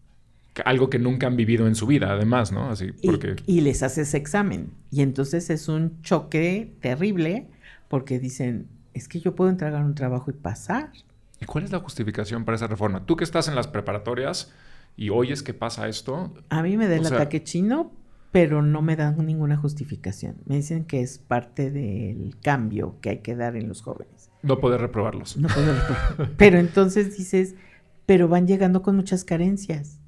[0.66, 2.70] Algo que nunca han vivido en su vida, además, ¿no?
[2.70, 3.36] Así, porque...
[3.46, 4.72] y, les haces examen.
[4.92, 7.48] Y entonces es un choque terrible
[7.88, 8.68] porque dicen,
[8.98, 10.92] es que yo puedo entregar un trabajo y pasar.
[11.40, 13.06] ¿Y cuál es la justificación para esa reforma?
[13.06, 14.52] Tú que estás en las preparatorias
[14.96, 16.34] y oyes que pasa esto.
[16.50, 17.92] A mí me da el ataque chino
[18.32, 20.36] pero no me dan ninguna justificación.
[20.46, 24.30] Me dicen que es parte del cambio que hay que dar en los jóvenes.
[24.44, 25.38] No poder reprobarlos.
[25.38, 26.30] No poder reprobarlos.
[26.38, 27.56] pero entonces dices,
[28.06, 30.00] pero van llegando con muchas carencias.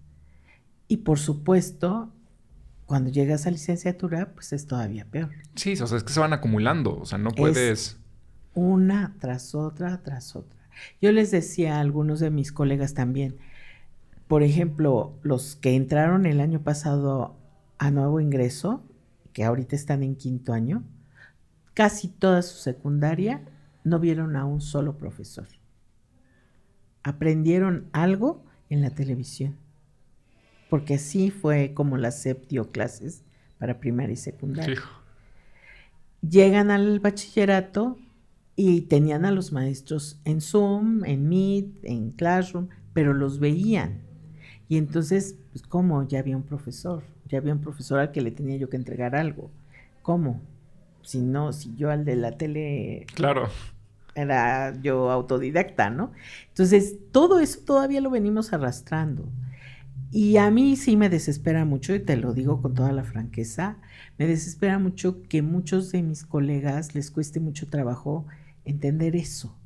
[0.88, 2.12] Y por supuesto,
[2.86, 5.32] cuando llegas a licenciatura, pues es todavía peor.
[5.56, 7.99] Sí, o sea, es que se van acumulando, o sea, no puedes...
[8.60, 10.60] una tras otra, tras otra.
[11.02, 13.38] Yo les decía a algunos de mis colegas también,
[14.28, 17.36] por ejemplo, los que entraron el año pasado
[17.80, 18.84] a nuevo ingreso,
[19.34, 20.84] que ahorita están en quinto año,
[21.74, 23.42] casi toda su secundaria
[23.84, 25.48] no vieron a un solo profesor.
[27.02, 29.56] Aprendieron algo en la televisión,
[30.70, 33.24] porque así fue como la SEP dio clases
[33.58, 34.80] para primaria y secundaria.
[36.22, 37.98] Llegan al bachillerato
[38.62, 44.02] y tenían a los maestros en Zoom, en Meet, en Classroom, pero los veían.
[44.68, 46.06] Y entonces, pues, ¿cómo?
[46.08, 49.16] Ya había un profesor ya había un profesor al que le tenía yo que entregar
[49.16, 49.52] algo.
[50.02, 50.42] ¿Cómo?
[51.04, 53.06] Si no, si yo al de la tele.
[53.14, 53.48] Claro.
[54.16, 56.12] Era yo autodidacta, ¿no?
[56.50, 59.30] Entonces, todo eso todavía lo venimos arrastrando.
[60.12, 63.78] Y a mí sí me desespera mucho, y te lo digo con toda la franqueza,
[64.18, 68.26] me desespera mucho que muchos de mis colegas les cueste mucho trabajo
[68.70, 69.58] entender eso,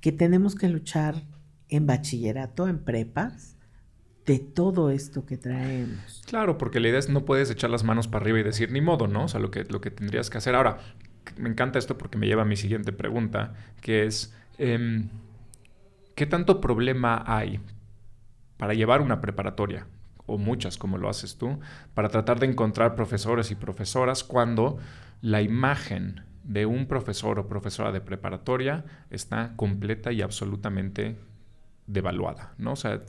[0.00, 1.22] que tenemos que luchar
[1.68, 3.56] en bachillerato, en prepas,
[4.26, 6.22] de todo esto que traemos.
[6.26, 8.80] Claro, porque la idea es no puedes echar las manos para arriba y decir ni
[8.80, 9.24] modo, ¿no?
[9.24, 10.54] O sea, lo que, lo que tendrías que hacer.
[10.54, 10.78] Ahora,
[11.36, 15.08] me encanta esto porque me lleva a mi siguiente pregunta, que es, em,
[16.14, 17.60] ¿qué tanto problema hay
[18.56, 19.86] para llevar una preparatoria?
[20.26, 21.60] o muchas como lo haces tú,
[21.94, 24.78] para tratar de encontrar profesores y profesoras cuando
[25.20, 31.16] la imagen de un profesor o profesora de preparatoria está completa y absolutamente
[31.86, 32.72] devaluada, ¿no?
[32.72, 33.02] O sea,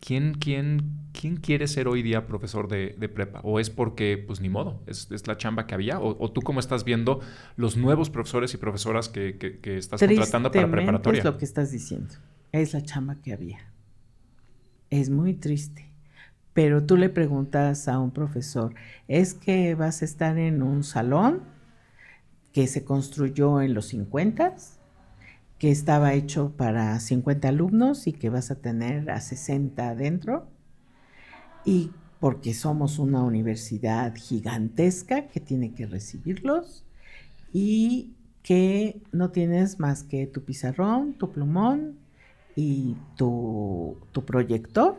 [0.00, 0.82] ¿quién, quién,
[1.12, 3.40] quién quiere ser hoy día profesor de, prepa?
[3.42, 6.00] ¿O es porque, pues ni modo, es, la chamba que había?
[6.00, 7.20] ¿O, tú cómo estás viendo
[7.56, 11.18] los nuevos profesores y profesoras que, que, estás contratando para preparatoria?
[11.18, 12.14] es lo que estás diciendo,
[12.52, 13.72] es la chamba que había.
[14.90, 15.86] Es muy triste.
[16.52, 18.74] Pero tú le preguntas a un profesor,
[19.08, 21.42] ¿es que vas a estar en un salón
[22.56, 24.56] que se construyó en los 50
[25.58, 30.48] que estaba hecho para 50 alumnos y que vas a tener a 60 adentro.
[31.66, 36.86] Y porque somos una universidad gigantesca que tiene que recibirlos
[37.52, 41.98] y que no tienes más que tu pizarrón, tu plumón
[42.54, 44.96] y tu, tu proyector,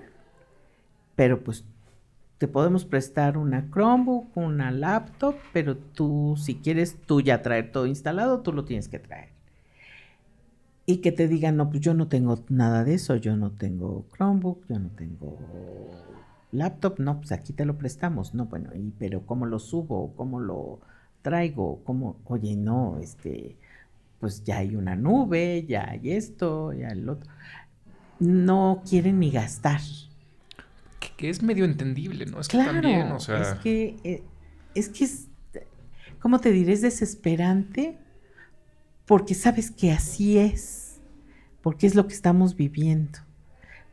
[1.15, 1.65] pero pues
[2.37, 7.87] te podemos prestar una Chromebook, una laptop, pero tú si quieres tú ya traer todo
[7.87, 9.37] instalado, tú lo tienes que traer
[10.89, 14.05] y que te digan, no, pues yo no tengo nada de eso, yo no tengo
[14.15, 15.37] Chromebook, yo no tengo
[16.53, 20.13] laptop, no, pues aquí te lo prestamos, no, bueno, y, pero ¿cómo lo subo?
[20.15, 20.79] ¿Cómo lo
[21.21, 21.81] traigo?
[21.83, 22.15] ¿Cómo?
[22.25, 23.57] Oye, no, este,
[24.19, 27.29] pues ya hay una nube, ya hay esto, ya el otro.
[28.19, 29.81] No quieren ni gastar.
[31.17, 32.39] Que, es medio entendible, ¿no?
[32.39, 33.41] Es que también, o sea...
[33.41, 34.23] Es que, eh,
[34.75, 35.27] es que es,
[36.19, 36.73] ¿cómo te diré?
[36.73, 37.97] Es desesperante
[39.05, 40.99] porque sabes que así es,
[41.61, 43.19] porque es lo que estamos viviendo,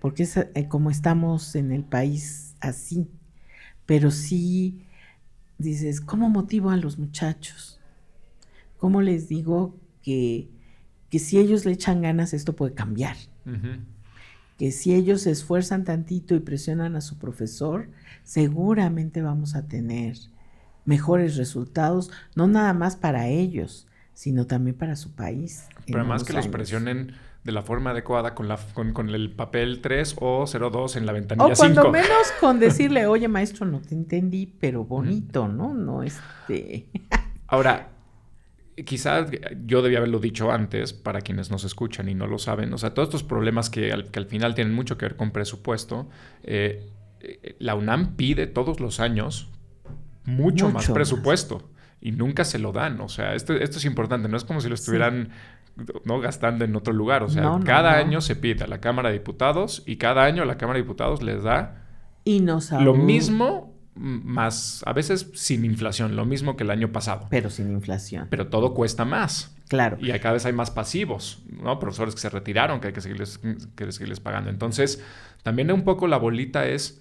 [0.01, 3.09] porque es eh, como estamos en el país así.
[3.87, 4.85] Pero sí
[5.57, 7.81] dices, ¿cómo motivo a los muchachos?
[8.77, 10.49] ¿Cómo les digo que,
[11.11, 13.17] que si ellos le echan ganas esto puede cambiar?
[14.59, 17.89] Que si ellos se esfuerzan tantito y presionan a su profesor,
[18.23, 20.17] seguramente vamos a tener
[20.85, 25.67] mejores resultados, no nada más para ellos, sino también para su país.
[25.87, 30.17] Pero además que los presionen de la forma adecuada con, la, con, el papel 3
[30.21, 31.55] o 02 en la ventanilla 5.
[31.55, 35.75] O cuando menos con decirle, oye maestro, no te entendí, pero bonito, ¿no?
[35.75, 36.89] No este...
[37.47, 37.91] Ahora,
[38.85, 39.31] quizás
[39.67, 42.73] yo debía haberlo dicho antes para quienes nos escuchan y no lo saben.
[42.73, 45.31] O sea, todos estos problemas que al, que al final tienen mucho que ver con
[45.31, 46.09] presupuesto,
[46.43, 46.91] eh,
[47.59, 49.51] la UNAM pide todos los años
[50.25, 51.71] mucho, más presupuesto
[52.01, 53.01] y nunca se lo dan.
[53.01, 55.31] O sea, esto, esto es importante, no es como si lo estuvieran
[56.05, 56.21] ¿no?
[56.21, 57.23] gastando en otro lugar.
[57.23, 60.57] O sea, cada año se pide a la Cámara de Diputados y cada año la
[60.59, 61.83] Cámara de Diputados les da
[62.25, 67.27] y no lo mismo más, a veces sin inflación, lo mismo que el año pasado.
[67.31, 68.27] Pero sin inflación.
[68.31, 69.55] Pero todo cuesta más.
[69.69, 69.97] Claro.
[70.01, 71.79] Y cada vez hay más pasivos, ¿no?
[71.79, 73.41] Profesores que se retiraron, que hay que seguirles,
[73.75, 74.51] que seguirles pagando.
[74.51, 75.03] Entonces,
[75.43, 77.01] también un poco la bolita es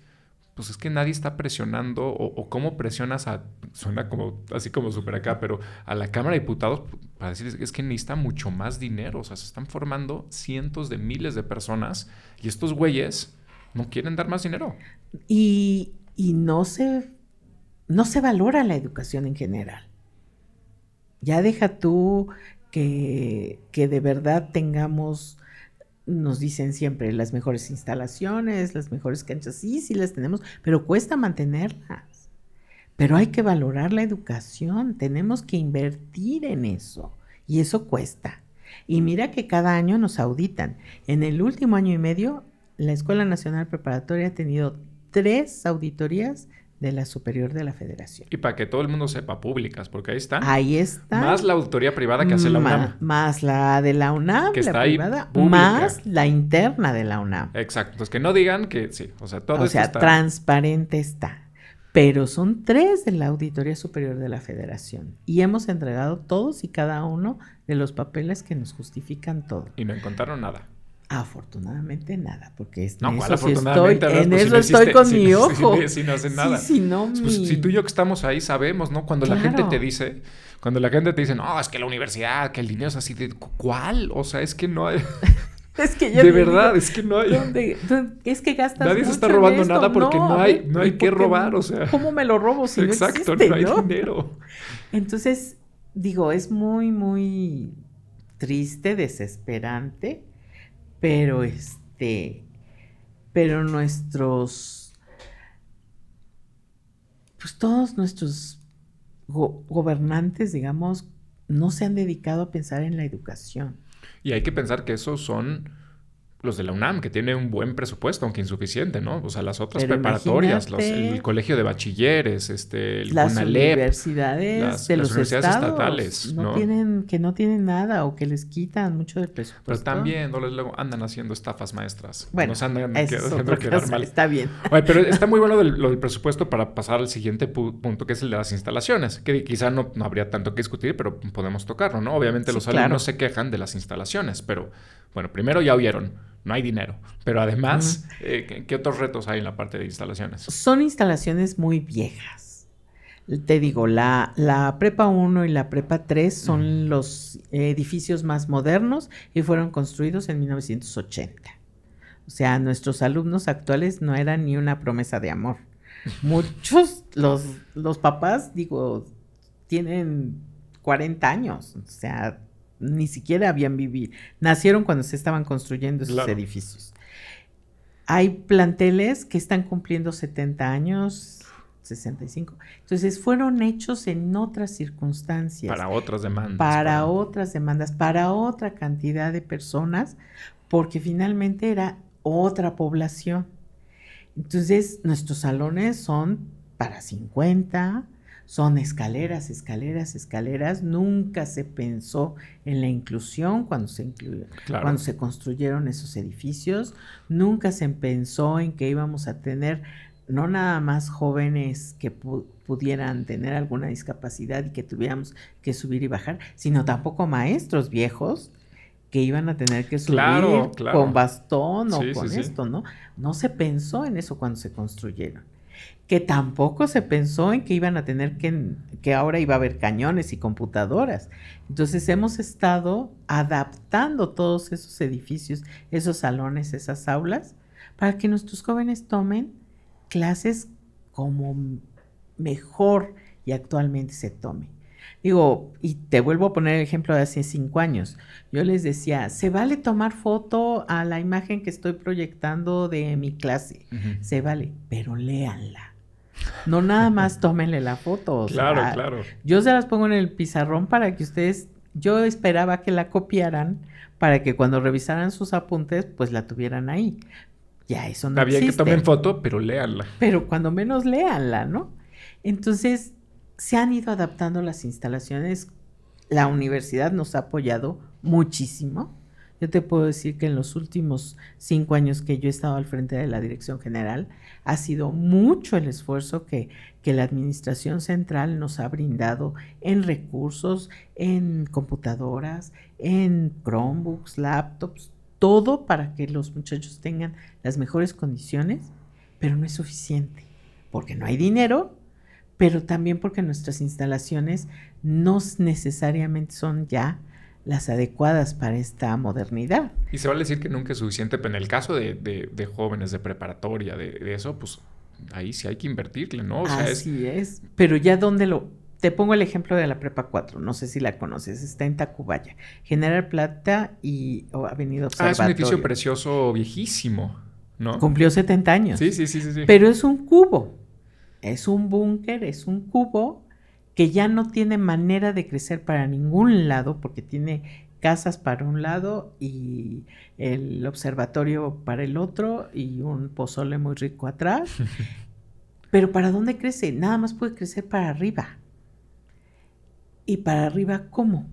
[0.53, 5.15] pues es que nadie está presionando o, cómo presionas a, suena como así como súper
[5.15, 6.83] acá, pero a la Cámara de Diputados
[7.17, 10.99] para decirles es que necesita mucho más dinero, o sea, se están formando cientos de
[10.99, 12.09] miles de personas
[12.41, 13.35] y estos güeyes
[13.73, 14.75] no quieren dar más dinero.
[15.27, 17.09] Y, y no, se,
[17.87, 19.87] no se valora la educación en general.
[21.21, 22.29] Ya deja tú
[22.71, 25.37] que, que de verdad tengamos
[26.05, 31.15] nos dicen siempre las mejores instalaciones, las mejores canchas, sí, sí las tenemos, pero cuesta
[31.15, 32.29] mantenerlas.
[32.95, 37.13] Pero hay que valorar la educación, tenemos que invertir en eso
[37.47, 38.41] y eso cuesta.
[38.87, 40.77] Y mira que cada año nos auditan.
[41.07, 42.43] En el último año y medio,
[42.77, 44.77] la Escuela Nacional Preparatoria ha tenido
[45.13, 46.49] tres auditorías
[46.81, 48.27] de la Superior de la Federación.
[48.29, 50.41] Y para que todo el mundo sepa, públicas, porque ahí está.
[50.43, 51.21] Ahí está.
[51.21, 52.97] Más la auditoría privada que hace la UNAM.
[52.99, 57.51] Más la de la UNAM, que está privada, más la interna de la UNAM.
[57.53, 57.93] Exacto.
[57.93, 61.43] Entonces, que no digan que sí, o sea, todo O sea, transparente está.
[61.93, 65.15] Pero son tres de la Auditoría Superior de la Federación.
[65.25, 69.69] Y hemos entregado todos y cada uno de los papeles que nos justifican todo.
[69.77, 70.67] Y no encontraron nada.
[71.13, 75.77] Afortunadamente nada, porque es, en eso, estoy, en pues, eso estoy con mi ojo.
[75.87, 76.57] Si, no hacen nada.
[76.57, 79.05] si, pues, tú y yo que estamos ahí sabemos, ¿no?
[79.05, 80.23] Cuando la gente te dice,
[80.59, 83.13] cuando la gente te dice, no, es que la universidad, que el dinero es así
[83.13, 84.09] de, ¿cuál?
[84.11, 85.03] O sea, es que no hay...
[85.77, 87.31] Es que de verdad, es que no hay.
[88.25, 88.87] es que gastas.
[88.87, 91.87] Nadie se está robando nada porque no, hay, no hay que robar, o sea.
[91.87, 94.37] ¿Cómo me lo robo si Exacto, no, no hay dinero.
[94.91, 95.57] Entonces,
[95.95, 97.73] digo, es muy, muy
[98.37, 100.21] triste, desesperante
[101.03, 102.45] pero este,
[103.33, 104.93] pero nuestros,
[107.37, 108.61] pues todos nuestros
[109.27, 111.09] gobernantes, digamos,
[111.49, 113.75] no se han dedicado a pensar en la educación.
[114.23, 115.71] Y hay que pensar que esos son
[116.43, 119.21] los de la UNAM, que tiene un buen presupuesto, aunque insuficiente, ¿no?
[119.23, 124.97] O sea, las otras preparatorias, los, el colegio de bachilleres, este, el las universidades de
[124.97, 129.29] los universidades estatales, no, tienen que no tienen nada o que les quitan mucho del
[129.29, 129.63] presupuesto.
[129.65, 132.27] Pero también no, luego andan haciendo estafas maestras.
[132.33, 134.03] Bueno, Nos andan es quedar mal.
[134.03, 134.49] Está bien.
[134.69, 138.29] pero está muy bueno lo del presupuesto para pasar al siguiente punto, que es el
[138.29, 142.13] de las instalaciones, que quizá no, no habría tanto que discutir, pero podemos tocarlo, ¿no?
[142.13, 144.71] Obviamente los alumnos se quejan de las instalaciones, pero
[145.13, 146.95] bueno, primero ya oyeron no hay dinero.
[147.23, 150.41] Pero además, eh, ¿qué otros retos hay en la parte de instalaciones?
[150.41, 152.67] Son instalaciones muy viejas.
[153.45, 159.09] Te digo, la, la Prepa 1 y la Prepa 3 son los edificios más modernos
[159.33, 161.41] y fueron construidos en 1980.
[162.27, 165.57] O sea, nuestros alumnos actuales no eran ni una promesa de amor.
[166.21, 169.05] Muchos, los, los papás, digo,
[169.67, 170.41] tienen
[170.81, 171.75] 40 años.
[171.77, 172.39] O sea,
[172.79, 176.93] ni siquiera habían vivido, nacieron cuando se estaban construyendo esos edificios.
[178.05, 181.43] Hay planteles que están cumpliendo 70 años,
[181.83, 182.55] 65.
[182.81, 185.69] Entonces fueron hechos en otras circunstancias.
[185.69, 186.57] Para otras demandas.
[186.57, 190.17] Para, otras demandas, para otra cantidad de personas,
[190.67, 193.47] porque finalmente era otra población.
[194.35, 196.39] Entonces nuestros salones son
[196.77, 198.05] para 50,
[198.45, 200.83] son escaleras, escaleras, escaleras.
[200.83, 202.35] Nunca se pensó
[202.65, 204.13] en la inclusión cuando se,
[204.67, 206.93] cuando se construyeron esos edificios.
[207.29, 209.83] Nunca se pensó en que íbamos a tener
[210.27, 216.07] no nada más jóvenes que pudieran tener alguna discapacidad y que tuviéramos que subir y
[216.07, 218.51] bajar, sino tampoco maestros viejos
[219.09, 222.83] que iban a tener que subir con bastón o con esto, ¿no?
[223.17, 225.52] No se pensó en eso cuando se construyeron
[226.07, 229.77] que tampoco se pensó en que iban a tener que, que ahora iba a haber
[229.77, 231.29] cañones y computadoras.
[231.69, 237.55] Entonces hemos estado adaptando todos esos edificios, esos salones, esas aulas,
[237.95, 239.53] para que nuestros jóvenes tomen
[240.09, 240.67] clases
[241.11, 241.55] como
[242.37, 243.15] mejor
[243.45, 244.72] y actualmente se tome.
[245.23, 248.17] Digo, y te vuelvo a poner el ejemplo de hace cinco años.
[248.51, 253.31] Yo les decía, se vale tomar foto a la imagen que estoy proyectando de mi
[253.31, 253.85] clase.
[254.19, 255.93] Se vale, pero léanla.
[256.65, 258.47] No nada más tómenle la foto.
[258.49, 259.21] claro, claro.
[259.45, 263.79] Yo se las pongo en el pizarrón para que ustedes, yo esperaba que la copiaran
[264.19, 267.17] para que cuando revisaran sus apuntes, pues la tuvieran ahí.
[267.87, 270.05] Ya eso no Había que tomen foto, pero léanla.
[270.19, 271.91] Pero cuando menos léanla, ¿no?
[272.43, 273.13] Entonces,
[273.57, 275.67] se han ido adaptando las instalaciones.
[276.29, 279.13] La universidad nos ha apoyado muchísimo
[279.63, 282.83] yo te puedo decir que en los últimos cinco años que yo he estado al
[282.83, 284.27] frente de la Dirección General,
[284.65, 286.67] ha sido mucho el esfuerzo que,
[287.01, 295.85] que la Administración Central nos ha brindado en recursos, en computadoras, en Chromebooks, laptops, todo
[295.85, 297.33] para que los muchachos tengan
[297.63, 298.91] las mejores condiciones,
[299.39, 300.43] pero no es suficiente,
[300.91, 301.95] porque no hay dinero,
[302.57, 304.67] pero también porque nuestras instalaciones
[305.01, 307.19] no necesariamente son ya
[307.65, 309.91] las adecuadas para esta modernidad.
[310.11, 313.11] Y se va a decir que nunca es suficiente, pero en el caso de, jóvenes
[313.11, 314.79] de preparatoria, de, eso, pues
[315.31, 316.65] ahí sí hay que invertirle, ¿no?
[316.65, 317.61] Así es...
[317.75, 318.69] Pero ya donde lo...
[318.99, 321.97] Te pongo el ejemplo de la Prepa 4, no sé si la conoces, está en
[321.97, 325.27] Tacubaya, General Plata y oh, Avenida Observatorio.
[325.27, 327.37] Ah, es un edificio precioso, viejísimo,
[327.79, 327.99] ¿no?
[327.99, 328.99] Cumplió 70 años.
[328.99, 329.51] Sí, sí, sí, sí.
[329.51, 329.63] sí.
[329.67, 330.79] Pero es un cubo,
[331.51, 333.43] es un búnker, es un cubo
[333.95, 338.81] que ya no tiene manera de crecer para ningún lado porque tiene casas para un
[338.81, 340.03] lado y
[340.37, 344.71] el observatorio para el otro y un pozole muy rico atrás.
[345.91, 346.91] Pero ¿para dónde crece?
[346.91, 348.57] Nada más puede crecer para arriba.
[350.25, 351.45] ¿Y para arriba cómo?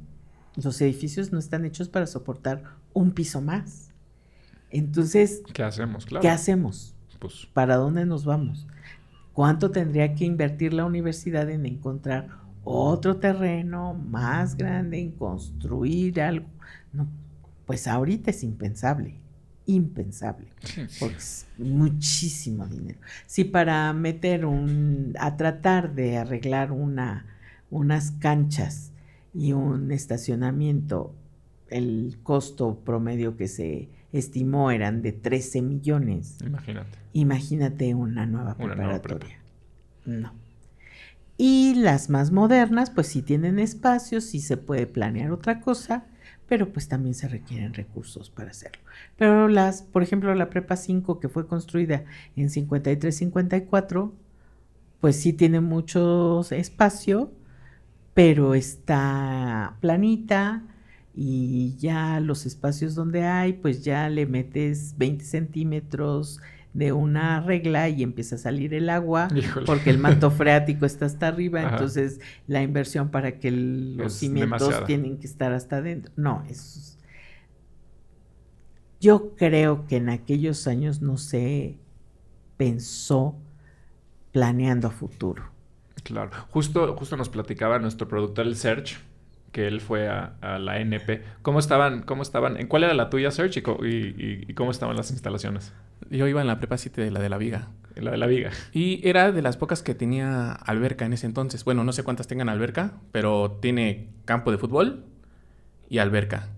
[0.56, 2.62] Los edificios no están hechos para soportar
[2.92, 3.90] un piso más.
[4.70, 6.06] Entonces, ¿qué hacemos?
[6.06, 6.94] ¿qué hacemos?
[7.18, 8.66] Pues, ¿Para dónde nos vamos?
[9.32, 12.28] ¿Cuánto tendría que invertir la universidad en encontrar
[12.64, 16.46] otro terreno más grande, en construir algo?
[16.92, 17.06] No,
[17.66, 19.20] pues ahorita es impensable,
[19.66, 20.48] impensable,
[20.98, 22.98] porque es muchísimo dinero.
[23.26, 27.26] Si para meter un, a tratar de arreglar una,
[27.70, 28.92] unas canchas
[29.32, 31.14] y un estacionamiento,
[31.68, 36.38] el costo promedio que se estimó eran de 13 millones.
[36.44, 36.98] Imagínate.
[37.12, 39.38] Imagínate una nueva preparatoria.
[40.04, 40.32] no.
[41.42, 46.04] Y las más modernas, pues sí tienen espacios, sí se puede planear otra cosa,
[46.46, 48.82] pero pues también se requieren recursos para hacerlo.
[49.16, 52.04] Pero las, por ejemplo, la Prepa 5 que fue construida
[52.36, 54.12] en 53-54,
[55.00, 57.32] pues sí tiene mucho espacio,
[58.12, 60.64] pero está planita,
[61.14, 66.40] y ya los espacios donde hay, pues ya le metes 20 centímetros
[66.72, 69.28] de una regla y empieza a salir el agua
[69.66, 75.18] porque el manto freático está hasta arriba, entonces la inversión para que los cimientos tienen
[75.18, 76.12] que estar hasta adentro.
[76.16, 76.96] No, es...
[79.00, 81.78] Yo creo que en aquellos años no se
[82.58, 83.34] pensó
[84.30, 85.42] planeando a futuro.
[86.04, 88.98] Claro, justo, justo nos platicaba nuestro productor el Search,
[89.52, 91.22] que él fue a, la NP.
[91.42, 95.72] ¿Cómo estaban, cómo estaban, en cuál era la tuya, Search, y, cómo estaban las instalaciones?
[96.08, 97.68] Yo iba en la prepa 7 de la de la Viga.
[97.96, 98.50] En la de la Viga.
[98.72, 101.64] Y era de las pocas que tenía alberca en ese entonces.
[101.64, 105.04] Bueno, no sé cuántas tengan alberca, pero tiene campo de fútbol
[105.88, 106.48] y alberca.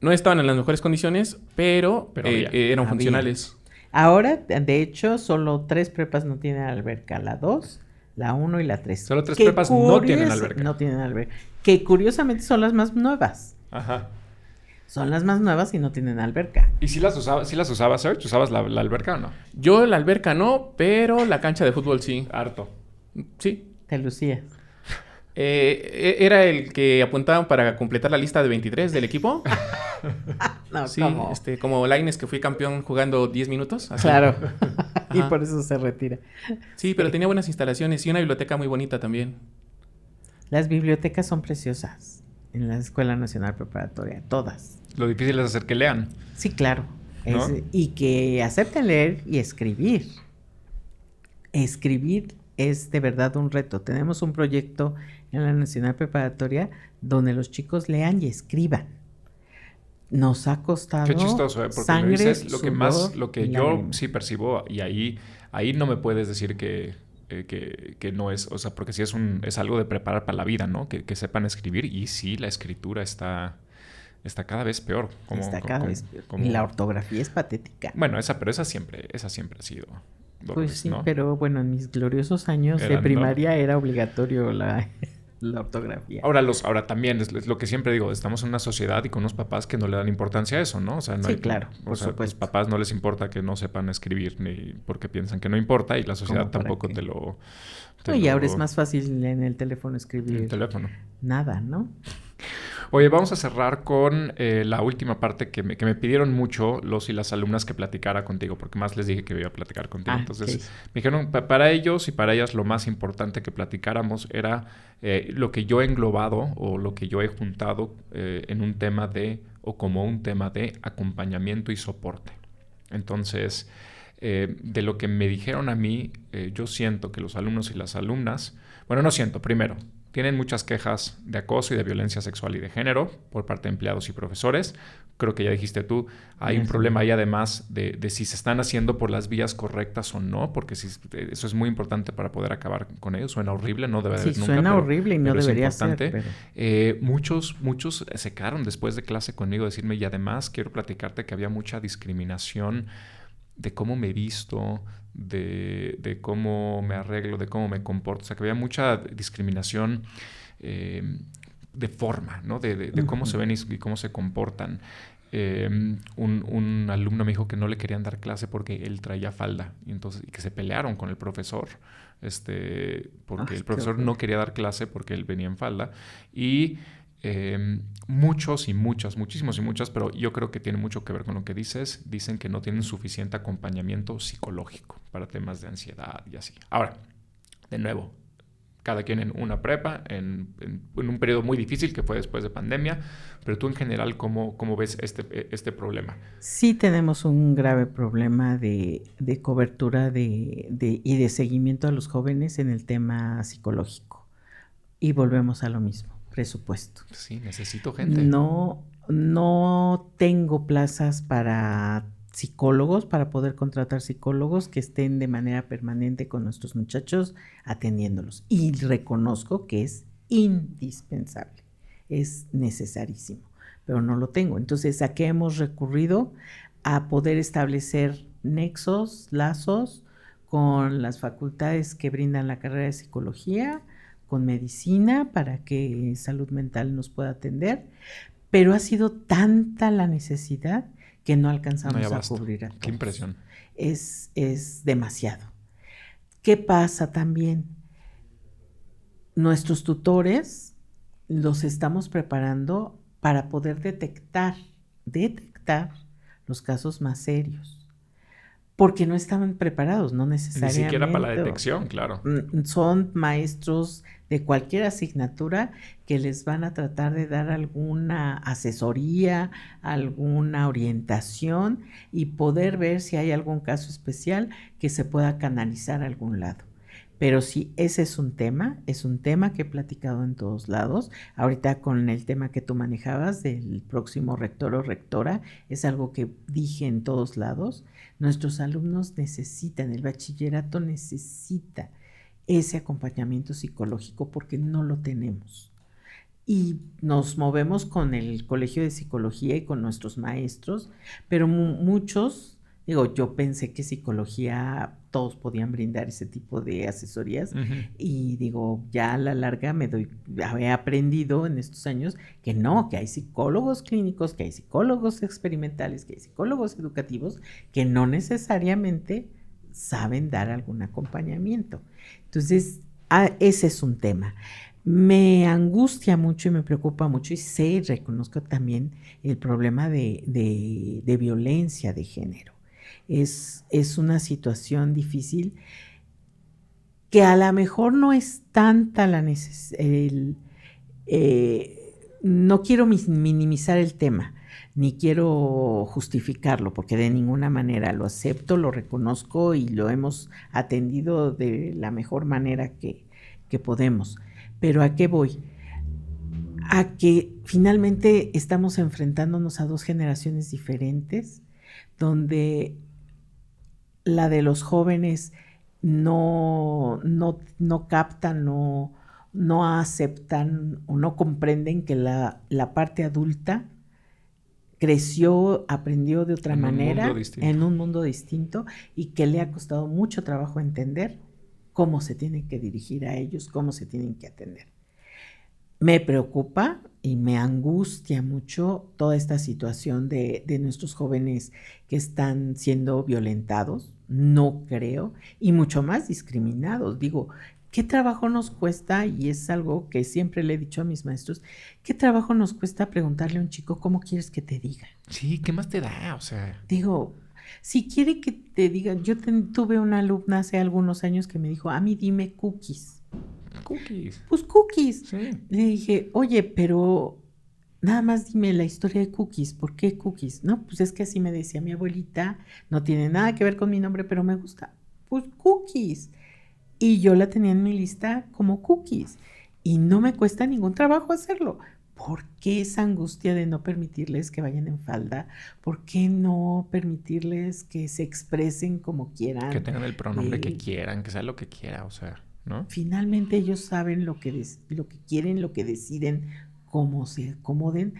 [0.00, 3.56] No estaban en las mejores condiciones, pero, eh, eran funcionales.
[3.90, 7.18] Ahora, de hecho, solo tres prepas no tienen alberca.
[7.18, 7.80] La 2,
[8.18, 9.06] la 1 y la 3.
[9.06, 10.62] Solo tres prepas no tienen alberca.
[10.62, 11.34] No tienen alberca.
[11.62, 13.54] Que curiosamente son las más nuevas.
[13.70, 14.08] Ajá.
[14.86, 16.70] Son las más nuevas y no tienen alberca.
[16.80, 18.26] ¿Y si las usabas, si las usabas, Serge?
[18.26, 19.30] ¿Usabas la, alberca o no?
[19.52, 22.26] Yo la alberca no, pero la cancha de fútbol sí.
[22.32, 22.68] Harto.
[23.38, 23.72] Sí.
[23.86, 24.40] Te lucías.
[25.36, 29.44] Eh, e, ¿Era el que apuntaban para completar la lista de 23 del equipo?
[30.72, 31.02] no, sí,
[31.32, 33.90] este, como Laines que fui campeón jugando 10 minutos.
[34.00, 34.34] Claro.
[35.14, 36.18] y por eso se retira.
[36.76, 39.36] Sí, pero tenía buenas instalaciones y una biblioteca muy bonita también.
[40.50, 44.78] Las bibliotecas son preciosas en la Escuela Nacional Preparatoria, todas.
[44.96, 46.08] Lo difícil es hacer que lean.
[46.36, 46.84] Sí, claro.
[47.72, 50.06] y que acepten leer y escribir.
[51.52, 53.80] Escribir es de verdad un reto.
[53.80, 54.94] Tenemos un proyecto
[55.32, 58.97] en la Nacional Preparatoria donde los chicos lean y escriban.
[60.10, 61.68] Nos ha costado Qué chistoso, ¿eh?
[61.74, 65.18] porque me dices lo que más, lo que yo sí percibo y ahí,
[65.52, 66.94] ahí no me puedes decir que,
[67.28, 70.24] eh, que, que, no es, o sea, porque sí es un, es algo de preparar
[70.24, 70.88] para la vida, ¿no?
[70.88, 73.56] Que, que sepan escribir y sí la escritura está,
[74.24, 75.10] está cada vez peor.
[75.30, 76.40] está cada vez peor.
[76.40, 77.92] y la ortografía es patética.
[77.94, 79.86] Bueno, esa, pero esa siempre, esa siempre ha sido
[80.46, 84.88] pues sí, pero bueno, en mis gloriosos años de primaria era obligatorio la,
[85.40, 86.20] la ortografía.
[86.24, 89.22] Ahora, los, ahora también, es, lo que siempre digo, estamos en una sociedad y con
[89.22, 90.98] unos papás que no le dan importancia a eso, ¿no?
[90.98, 93.88] O sea, no sí, claro, por o Los papás no les importa que no sepan
[93.88, 97.38] escribir ni porque piensan que no importa y la sociedad tampoco te lo...
[98.14, 100.36] y ahora es más fácil en el teléfono escribir.
[100.36, 100.88] En el teléfono.
[101.20, 101.88] Nada, ¿no?
[102.90, 106.80] Oye, vamos a cerrar con eh, la última parte que me, que me, pidieron mucho
[106.82, 109.90] los y las alumnas que platicara contigo, porque más les dije que iba a platicar
[109.90, 110.16] contigo.
[110.16, 114.66] Ah, Entonces, me dijeron, para ellos y para ellas lo más importante que platicáramos era
[115.02, 118.78] eh, lo que yo he englobado o lo que yo he juntado eh, en un
[118.78, 122.32] tema de, o como un tema de acompañamiento y soporte.
[122.90, 123.68] Entonces,
[124.20, 126.10] de lo que me dijeron a mí,
[126.52, 128.56] yo siento que los alumnos y las alumnas,
[128.88, 129.76] bueno, no siento, primero,
[130.12, 133.74] tienen muchas quejas de acoso y de violencia sexual y de género por parte de
[133.74, 134.74] empleados y profesores.
[135.18, 136.06] Creo que ya dijiste tú,
[136.38, 140.20] hay un problema ahí además de, si se están haciendo por las vías correctas o
[140.20, 143.28] no, porque si, eso es muy importante para poder acabar con ello.
[143.28, 144.54] Suena horrible, no debe sí, nunca.
[144.54, 146.22] Suena horrible y no debería ser.
[146.54, 151.26] Eh, muchos, muchos se quedaron después de clase conmigo a decirme, y además quiero platicarte
[151.26, 152.86] que había mucha discriminación
[153.56, 154.84] de cómo me visto,
[155.18, 158.22] de, cómo me arreglo, de cómo me comporto.
[158.22, 160.04] O sea, que había mucha discriminación
[160.60, 161.02] eh,
[161.72, 162.60] de forma, ¿no?
[162.60, 164.80] De, cómo se ven y, cómo se comportan.
[165.30, 165.68] Eh,
[166.16, 169.90] un, alumno me dijo que no le querían dar clase porque él traía falda y,
[169.90, 171.68] entonces, y que se pelearon con el profesor
[172.22, 175.92] este, porque el profesor no quería dar clase porque él venía en falda
[176.32, 176.78] y
[177.22, 181.24] Em, muchos y muchas, muchísimos y muchas, pero yo creo que tiene mucho que ver
[181.24, 182.02] con lo que dices.
[182.06, 186.54] Dicen que no tienen suficiente acompañamiento psicológico para temas de ansiedad y así.
[186.70, 186.96] Ahora,
[187.70, 188.12] de nuevo,
[188.84, 190.54] cada quien en una prepa, en,
[190.94, 193.00] un periodo muy difícil que fue después de pandemia,
[193.44, 196.16] pero tú en general, ¿cómo, cómo ves este, este problema?
[196.38, 199.02] Sí tenemos un grave problema de,
[199.42, 204.26] cobertura de, y de seguimiento a los jóvenes en el tema psicológico.
[205.00, 207.00] Y volvemos a lo mismo presupuesto.
[207.10, 208.22] Sí, necesito gente.
[208.22, 216.28] No, no tengo plazas para psicólogos, para poder contratar psicólogos que estén de manera permanente
[216.28, 217.34] con nuestros muchachos
[217.64, 218.44] atendiéndolos.
[218.48, 221.64] Y reconozco que es indispensable,
[222.08, 223.42] es necesarísimo,
[223.84, 224.58] pero no lo tengo.
[224.58, 226.32] Entonces, ¿a qué hemos recurrido?
[226.84, 230.04] A poder establecer nexos, lazos
[230.46, 233.82] con las facultades que brindan la carrera de psicología,
[234.28, 237.86] con medicina para que salud mental nos pueda atender,
[238.50, 240.86] pero ha sido tanta la necesidad
[241.24, 242.80] que no alcanzamos a cubrir a todos.
[242.80, 243.36] Qué impresión.
[243.74, 245.52] Es, es demasiado.
[246.42, 247.64] ¿Qué pasa también?
[249.34, 250.74] Nuestros tutores
[251.26, 254.56] los estamos preparando para poder detectar,
[255.04, 255.92] detectar
[256.46, 257.77] los casos más serios
[258.78, 260.78] porque no estaban preparados, no necesariamente.
[260.78, 262.20] Ni siquiera para la detección, claro.
[262.22, 265.72] Mm, son maestros de cualquier asignatura
[266.06, 269.50] que les van a tratar de dar alguna asesoría,
[269.82, 271.80] alguna orientación
[272.12, 276.62] y poder ver si hay algún caso especial que se pueda canalizar a algún lado.
[277.18, 281.10] Pero sí, ese es un tema, es un tema que he platicado en todos lados.
[281.34, 286.28] Ahorita con el tema que tú manejabas del próximo rector o rectora, es algo que
[286.46, 287.84] dije en todos lados.
[288.18, 291.90] Nuestros alumnos necesitan, el bachillerato necesita
[292.46, 295.72] ese acompañamiento psicológico porque no lo tenemos.
[296.46, 300.90] Y nos movemos con el Colegio de Psicología y con nuestros maestros,
[301.28, 302.58] pero muchos
[302.88, 307.52] Digo, yo pensé que psicología todos podían brindar ese tipo de asesorías
[307.96, 310.08] y digo, ya a la larga me doy,
[310.58, 316.04] he aprendido en estos años que no, que hay psicólogos clínicos, que hay psicólogos experimentales,
[316.04, 317.40] que hay psicólogos educativos
[317.72, 319.28] que no necesariamente
[319.72, 321.80] saben dar algún acompañamiento.
[322.24, 324.34] Entonces, ah, ese es un tema.
[324.84, 328.92] Me angustia mucho y me preocupa mucho y sé y reconozco también
[329.22, 330.22] el problema de,
[331.04, 332.57] de violencia de género
[333.08, 335.54] es, es una situación difícil
[337.10, 339.80] que a lo mejor no es tanta la necesidad,
[341.06, 341.78] eh,
[342.22, 344.34] no quiero minimizar el tema,
[344.74, 351.32] ni quiero justificarlo, porque de ninguna manera lo acepto, lo reconozco y lo hemos atendido
[351.32, 353.04] de la mejor manera que,
[353.48, 354.18] que podemos.
[354.60, 355.40] Pero ¿a qué voy?
[356.70, 361.40] A que finalmente estamos enfrentándonos a dos generaciones diferentes,
[361.98, 362.76] donde
[364.08, 365.32] la de los jóvenes
[365.82, 368.92] no, no, no captan, no,
[369.32, 372.42] no aceptan o no comprenden que la,
[372.74, 373.68] parte adulta
[374.78, 380.24] creció, aprendió de otra manera, en un mundo distinto, y que le ha costado mucho
[380.24, 381.18] trabajo entender
[381.72, 384.66] cómo se tienen que dirigir a ellos, cómo se tienen que atender.
[385.80, 391.52] Me preocupa y me angustia mucho toda esta situación de, de nuestros jóvenes
[391.88, 396.98] que están siendo violentados, no creo, y mucho más discriminados.
[396.98, 397.28] Digo,
[397.70, 399.06] ¿qué trabajo nos cuesta?
[399.06, 401.42] Y es algo que siempre le he dicho a mis maestros,
[401.82, 404.88] ¿qué trabajo nos cuesta preguntarle a un chico cómo quieres que te diga?
[405.08, 406.14] Sí, ¿qué más te da?
[406.14, 406.60] O sea.
[406.68, 407.14] Digo,
[407.60, 409.16] si quiere que te diga, yo
[409.52, 413.02] tuve una alumna hace algunos años que me dijo, a mí dime cookies.
[413.64, 414.22] Cookies.
[414.28, 415.12] Pues cookies.
[415.12, 417.18] Le dije, oye, pero
[417.80, 419.54] nada más dime la historia de cookies.
[419.54, 420.44] ¿Por qué cookies?
[420.44, 422.38] No, pues es que así me decía mi abuelita.
[422.70, 424.72] No tiene nada que ver con mi nombre, pero me gusta.
[425.08, 426.10] Pues cookies.
[426.78, 429.18] Y yo la tenía en mi lista como cookies.
[429.62, 431.58] Y no me cuesta ningún trabajo hacerlo.
[431.94, 435.26] ¿Por qué esa angustia de no permitirles que vayan en falda?
[435.60, 439.50] ¿Por qué no permitirles que se expresen como quieran?
[439.50, 442.66] Que tengan el pronombre que quieran, que sea lo que quiera, o sea, ¿no?
[442.68, 444.30] Finalmente ellos saben lo que,
[444.68, 446.28] lo que quieren, lo que deciden,
[446.70, 447.94] cómo se acomoden,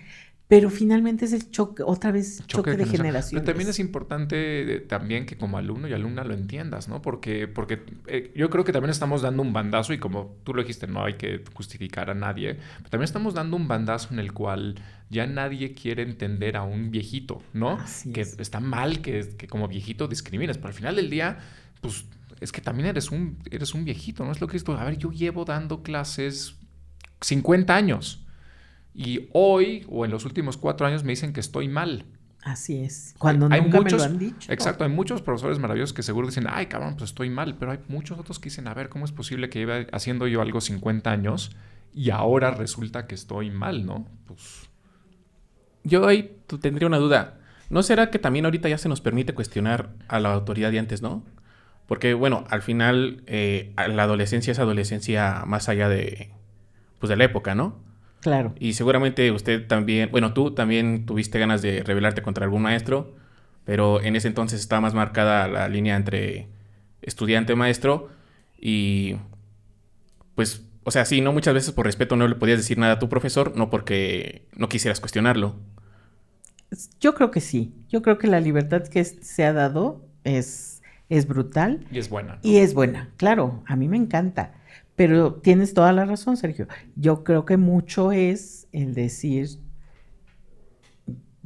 [0.48, 3.42] pero finalmente es el choque, otra vez choque, de, generaciones.
[3.42, 7.02] Pero también es importante eh, también que como alumno y alumna lo entiendas, ¿no?
[7.02, 10.62] Porque, porque eh, yo creo que también estamos dando un bandazo y como tú lo
[10.62, 14.32] dijiste, no hay que justificar a nadie, pero también estamos dando un bandazo en el
[14.32, 14.76] cual
[15.10, 17.78] ya nadie quiere entender a un viejito, ¿no?
[18.14, 21.40] que está mal que, que como viejito discrimines, pero al final del día,
[21.82, 22.06] pues
[22.40, 24.32] es que también eres un, eres un viejito, ¿no?
[24.32, 26.56] Es lo que esto, a ver, yo llevo dando clases
[27.20, 28.24] 50 años
[28.99, 32.05] y hoy o en los últimos cuatro años me dicen que estoy mal.
[32.42, 33.14] Así es.
[33.16, 34.53] Cuando nunca me lo han dicho.
[34.53, 34.82] Exacto.
[34.82, 37.57] Hay muchos profesores maravillosos que seguro dicen, ay, cabrón, pues estoy mal.
[37.59, 40.42] Pero hay muchos otros que dicen, a ver, ¿cómo es posible que iba haciendo yo
[40.42, 41.53] algo 50 años
[41.94, 44.09] y ahora resulta que estoy mal, no?
[44.26, 44.68] Pues...
[45.84, 47.38] Yo ahí tendría una duda.
[47.70, 51.03] ¿No será que también ahorita ya se nos permite cuestionar a la autoridad de antes,
[51.03, 51.24] no?
[51.86, 56.32] Porque, bueno, al final eh, la adolescencia es adolescencia más allá de,
[56.99, 57.86] pues, de la época, ¿no?
[58.20, 58.54] Claro.
[58.58, 63.14] Y seguramente usted también, bueno, tú también tuviste ganas de rebelarte contra algún maestro,
[63.64, 66.48] pero en ese entonces estaba más marcada la línea entre
[67.02, 68.08] estudiante-maestro
[68.60, 69.16] y
[70.34, 72.98] pues, o sea, sí, no muchas veces por respeto no le podías decir nada a
[72.98, 75.56] tu profesor, no porque no quisieras cuestionarlo.
[77.00, 81.26] Yo creo que sí, yo creo que la libertad que se ha dado es, es
[81.26, 81.86] brutal.
[81.90, 82.38] Y es buena.
[82.42, 84.54] Y es buena, claro, a mí me encanta.
[84.99, 86.66] Pero tienes toda la razón, Sergio.
[86.96, 89.49] Yo creo que mucho es el decir,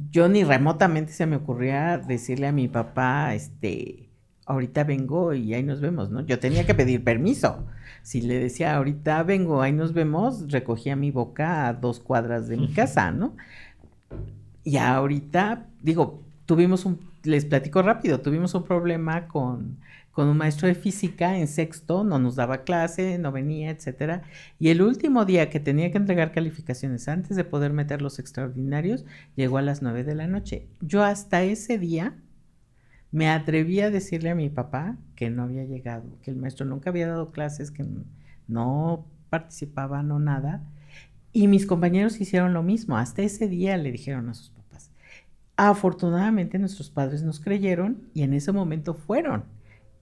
[0.09, 4.09] yo ni remotamente se me ocurría decirle a mi papá, este,
[4.47, 6.21] ahorita vengo y ahí nos vemos, ¿no?
[6.25, 7.63] Yo tenía que pedir permiso.
[8.01, 12.57] Si le decía, ahorita vengo, ahí nos vemos, recogía mi boca a dos cuadras de
[12.57, 13.35] mi casa, ¿no?
[14.63, 19.77] Y ahorita, digo, tuvimos un, les platico rápido, tuvimos un problema con,
[20.13, 24.21] con un maestro de física en sexto, no nos daba clase, no venía, etcétera.
[24.59, 29.05] Y el último día que tenía que entregar calificaciones antes de poder meter los extraordinarios,
[29.35, 30.67] llegó a las nueve de la noche.
[30.81, 32.15] Yo hasta ese día
[33.11, 36.91] me atreví a decirle a mi papá que no había llegado, que el maestro nunca
[36.91, 37.83] había dado clases, que
[38.47, 40.63] no participaba, no nada.
[41.31, 42.97] Y mis compañeros hicieron lo mismo.
[42.97, 44.91] Hasta ese día le dijeron a sus papás.
[45.55, 49.43] Afortunadamente nuestros padres nos creyeron y en ese momento fueron.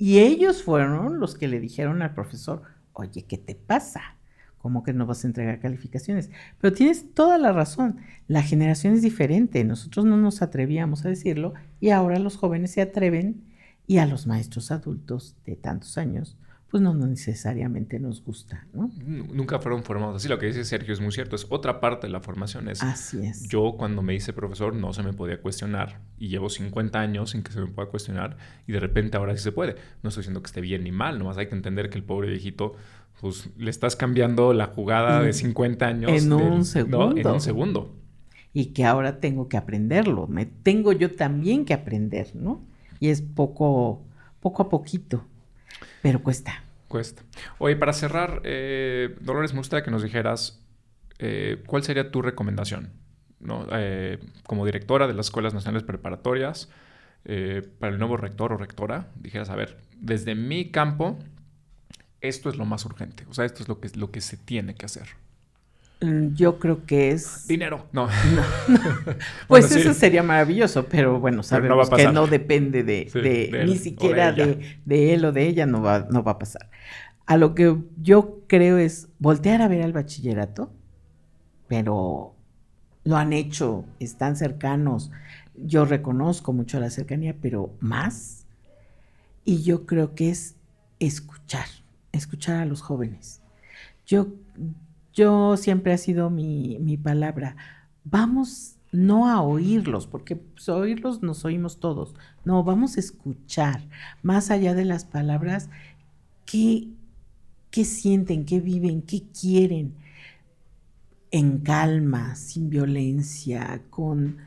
[0.01, 4.17] Y ellos fueron los que le dijeron al profesor, oye, ¿qué te pasa?
[4.57, 6.31] ¿Cómo que no vas a entregar calificaciones?
[6.59, 7.97] Pero tienes toda la razón.
[8.27, 9.63] La generación es diferente.
[9.63, 13.43] Nosotros no nos atrevíamos a decirlo y ahora los jóvenes se atreven
[13.85, 16.35] y a los maestros adultos de tantos años
[16.71, 18.89] pues no, necesariamente nos gusta, ¿no?
[19.05, 20.29] Nunca fueron formados así.
[20.29, 21.35] Lo que dice Sergio es muy cierto.
[21.35, 22.69] Es otra parte de la formación.
[22.69, 23.49] Es, así es.
[23.49, 27.43] Yo cuando me hice profesor no se me podía cuestionar y llevo 50 años sin
[27.43, 29.75] que se me pueda cuestionar y de repente ahora sí se puede.
[30.01, 32.29] No estoy diciendo que esté bien ni mal, nomás hay que entender que el pobre
[32.29, 32.75] viejito
[33.19, 36.23] pues le estás cambiando la jugada de 50 años.
[36.23, 37.17] En un segundo.
[37.17, 37.95] En un segundo.
[38.53, 40.27] Y que ahora tengo que aprenderlo.
[40.27, 42.63] Me tengo yo también que aprender, ¿no?
[43.01, 44.03] Y es poco,
[44.39, 45.25] poco a poquito.
[46.01, 46.63] Pero cuesta.
[46.87, 47.23] Cuesta.
[47.57, 50.61] Oye, para cerrar, eh, Dolores, me gustaría que nos dijeras
[51.19, 52.91] eh, cuál sería tu recomendación
[53.39, 53.65] ¿no?
[53.71, 56.69] Eh, como directora de las Escuelas Nacionales Preparatorias
[57.79, 59.11] para el nuevo rector o rectora.
[59.15, 61.19] Dijeras, a ver, desde mi campo,
[62.19, 63.25] esto es lo más urgente.
[63.29, 65.07] O sea, esto es lo que, lo que se tiene que hacer.
[66.01, 67.47] Mm, yo creo que es...
[67.47, 68.09] Dinero, no.
[69.47, 75.13] Pues eso sería maravilloso, pero bueno, sabemos que no depende de, ni siquiera de, de,
[75.13, 76.69] él o de ella, no va, no va a pasar.
[77.25, 80.73] A lo que yo creo es voltear a ver al bachillerato,
[81.67, 82.35] pero
[83.03, 85.11] lo han hecho, están cercanos.
[85.55, 88.45] Yo reconozco mucho la cercanía, pero más.
[89.45, 90.55] Y yo creo que es
[90.99, 91.65] escuchar
[92.11, 93.41] escuchar a los jóvenes.
[94.05, 94.27] Yo,
[95.13, 97.55] yo siempre ha sido mi, mi palabra,
[98.03, 103.87] vamos no a oírlos, porque pues, oírlos nos oímos todos, no, vamos a escuchar,
[104.21, 105.69] más allá de las palabras,
[106.45, 106.89] qué,
[107.69, 109.95] qué sienten, qué viven, qué quieren,
[111.31, 114.37] en calma, sin violencia, con,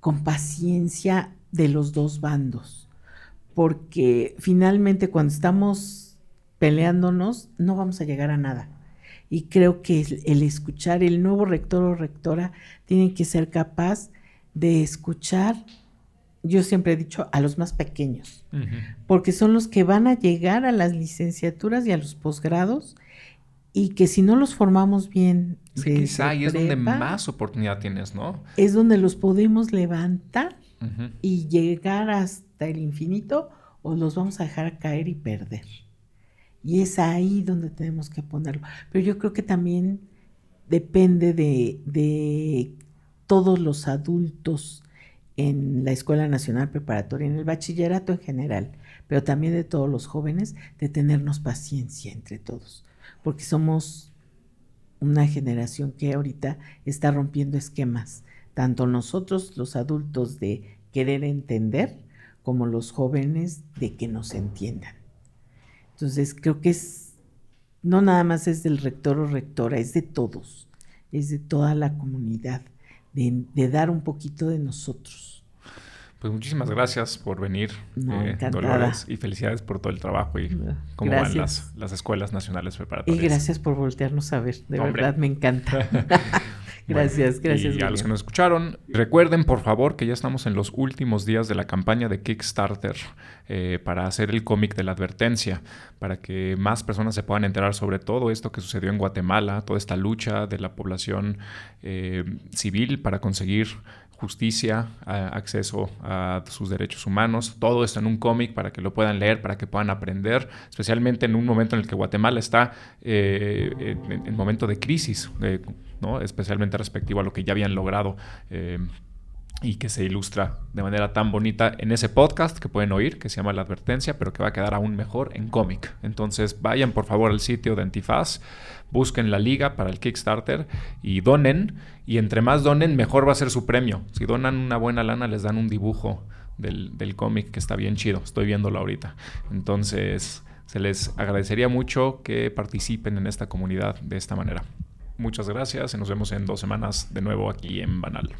[0.00, 2.88] con paciencia de los dos bandos,
[3.54, 6.16] porque finalmente cuando estamos
[6.60, 8.68] peleándonos, no vamos a llegar a nada.
[9.30, 12.52] Y creo que el, escuchar, el nuevo rector o rectora
[12.86, 14.10] tiene que ser capaz
[14.54, 15.56] de escuchar,
[16.42, 18.44] yo siempre he dicho, a los más pequeños,
[19.06, 22.96] porque son los que van a llegar a las licenciaturas y a los posgrados
[23.72, 25.58] y que si no los formamos bien...
[25.74, 28.42] quizá ahí es donde más oportunidad tienes, ¿no?
[28.56, 30.56] Es donde los podemos levantar
[31.22, 33.50] y llegar hasta el infinito
[33.82, 35.64] o los vamos a dejar caer y perder.
[36.64, 38.62] Y es ahí donde tenemos que ponerlo.
[38.90, 40.00] Pero yo creo que también
[40.68, 42.74] depende de,
[43.26, 44.82] todos los adultos
[45.36, 48.72] en la Escuela Nacional Preparatoria, en el bachillerato en general,
[49.06, 52.84] pero también de todos los jóvenes, de tenernos paciencia entre todos,
[53.22, 54.12] porque somos
[55.00, 61.98] una generación que ahorita está rompiendo esquemas, tanto nosotros los adultos de querer entender,
[62.42, 64.97] como los jóvenes de que nos entiendan.
[65.98, 67.14] Entonces creo que es,
[67.82, 70.68] no nada más es del rector o rectora, es de todos,
[71.10, 72.62] es de toda la comunidad,
[73.14, 75.42] de, dar un poquito de nosotros.
[76.20, 80.56] Pues muchísimas gracias por venir, eh, Dolores, y felicidades por todo el trabajo y
[80.94, 83.20] cómo van las, las, escuelas nacionales preparatorias.
[83.20, 85.88] Y gracias por voltearnos a ver, de verdad me encanta.
[86.88, 87.76] Gracias, gracias.
[87.76, 91.26] Y a los que nos escucharon, recuerden por favor que ya estamos en los últimos
[91.26, 92.96] días de la campaña de Kickstarter
[93.48, 95.62] eh, para hacer el cómic de la advertencia,
[95.98, 99.76] para que más personas se puedan enterar sobre todo esto que sucedió en Guatemala, toda
[99.76, 101.38] esta lucha de la población
[101.82, 103.68] eh, civil para conseguir
[104.18, 109.20] justicia, acceso a sus derechos humanos, todo esto en un cómic para que lo puedan
[109.20, 113.96] leer, para que puedan aprender, especialmente en un momento en el que Guatemala está eh,
[114.24, 115.30] en, momento de crisis,
[116.22, 118.16] especialmente respectivo a lo que ya habían logrado.
[118.50, 118.78] Eh,
[119.60, 123.28] y que se ilustra de manera tan bonita en ese podcast que pueden oír, que
[123.28, 125.94] se llama La Advertencia, pero que va a quedar aún mejor en cómic.
[126.02, 128.40] Entonces vayan por favor al sitio de Antifaz,
[128.90, 130.68] busquen la liga para el Kickstarter
[131.02, 131.74] y donen.
[132.06, 134.02] Y entre más donen, mejor va a ser su premio.
[134.12, 136.24] Si donan una buena lana, les dan un dibujo
[136.56, 138.22] del, del cómic que está bien chido.
[138.24, 139.16] Estoy viéndolo ahorita.
[139.50, 144.62] Entonces, se les agradecería mucho que participen en esta comunidad de esta manera.
[145.18, 148.36] Muchas gracias y nos vemos en dos semanas de nuevo aquí en Banal.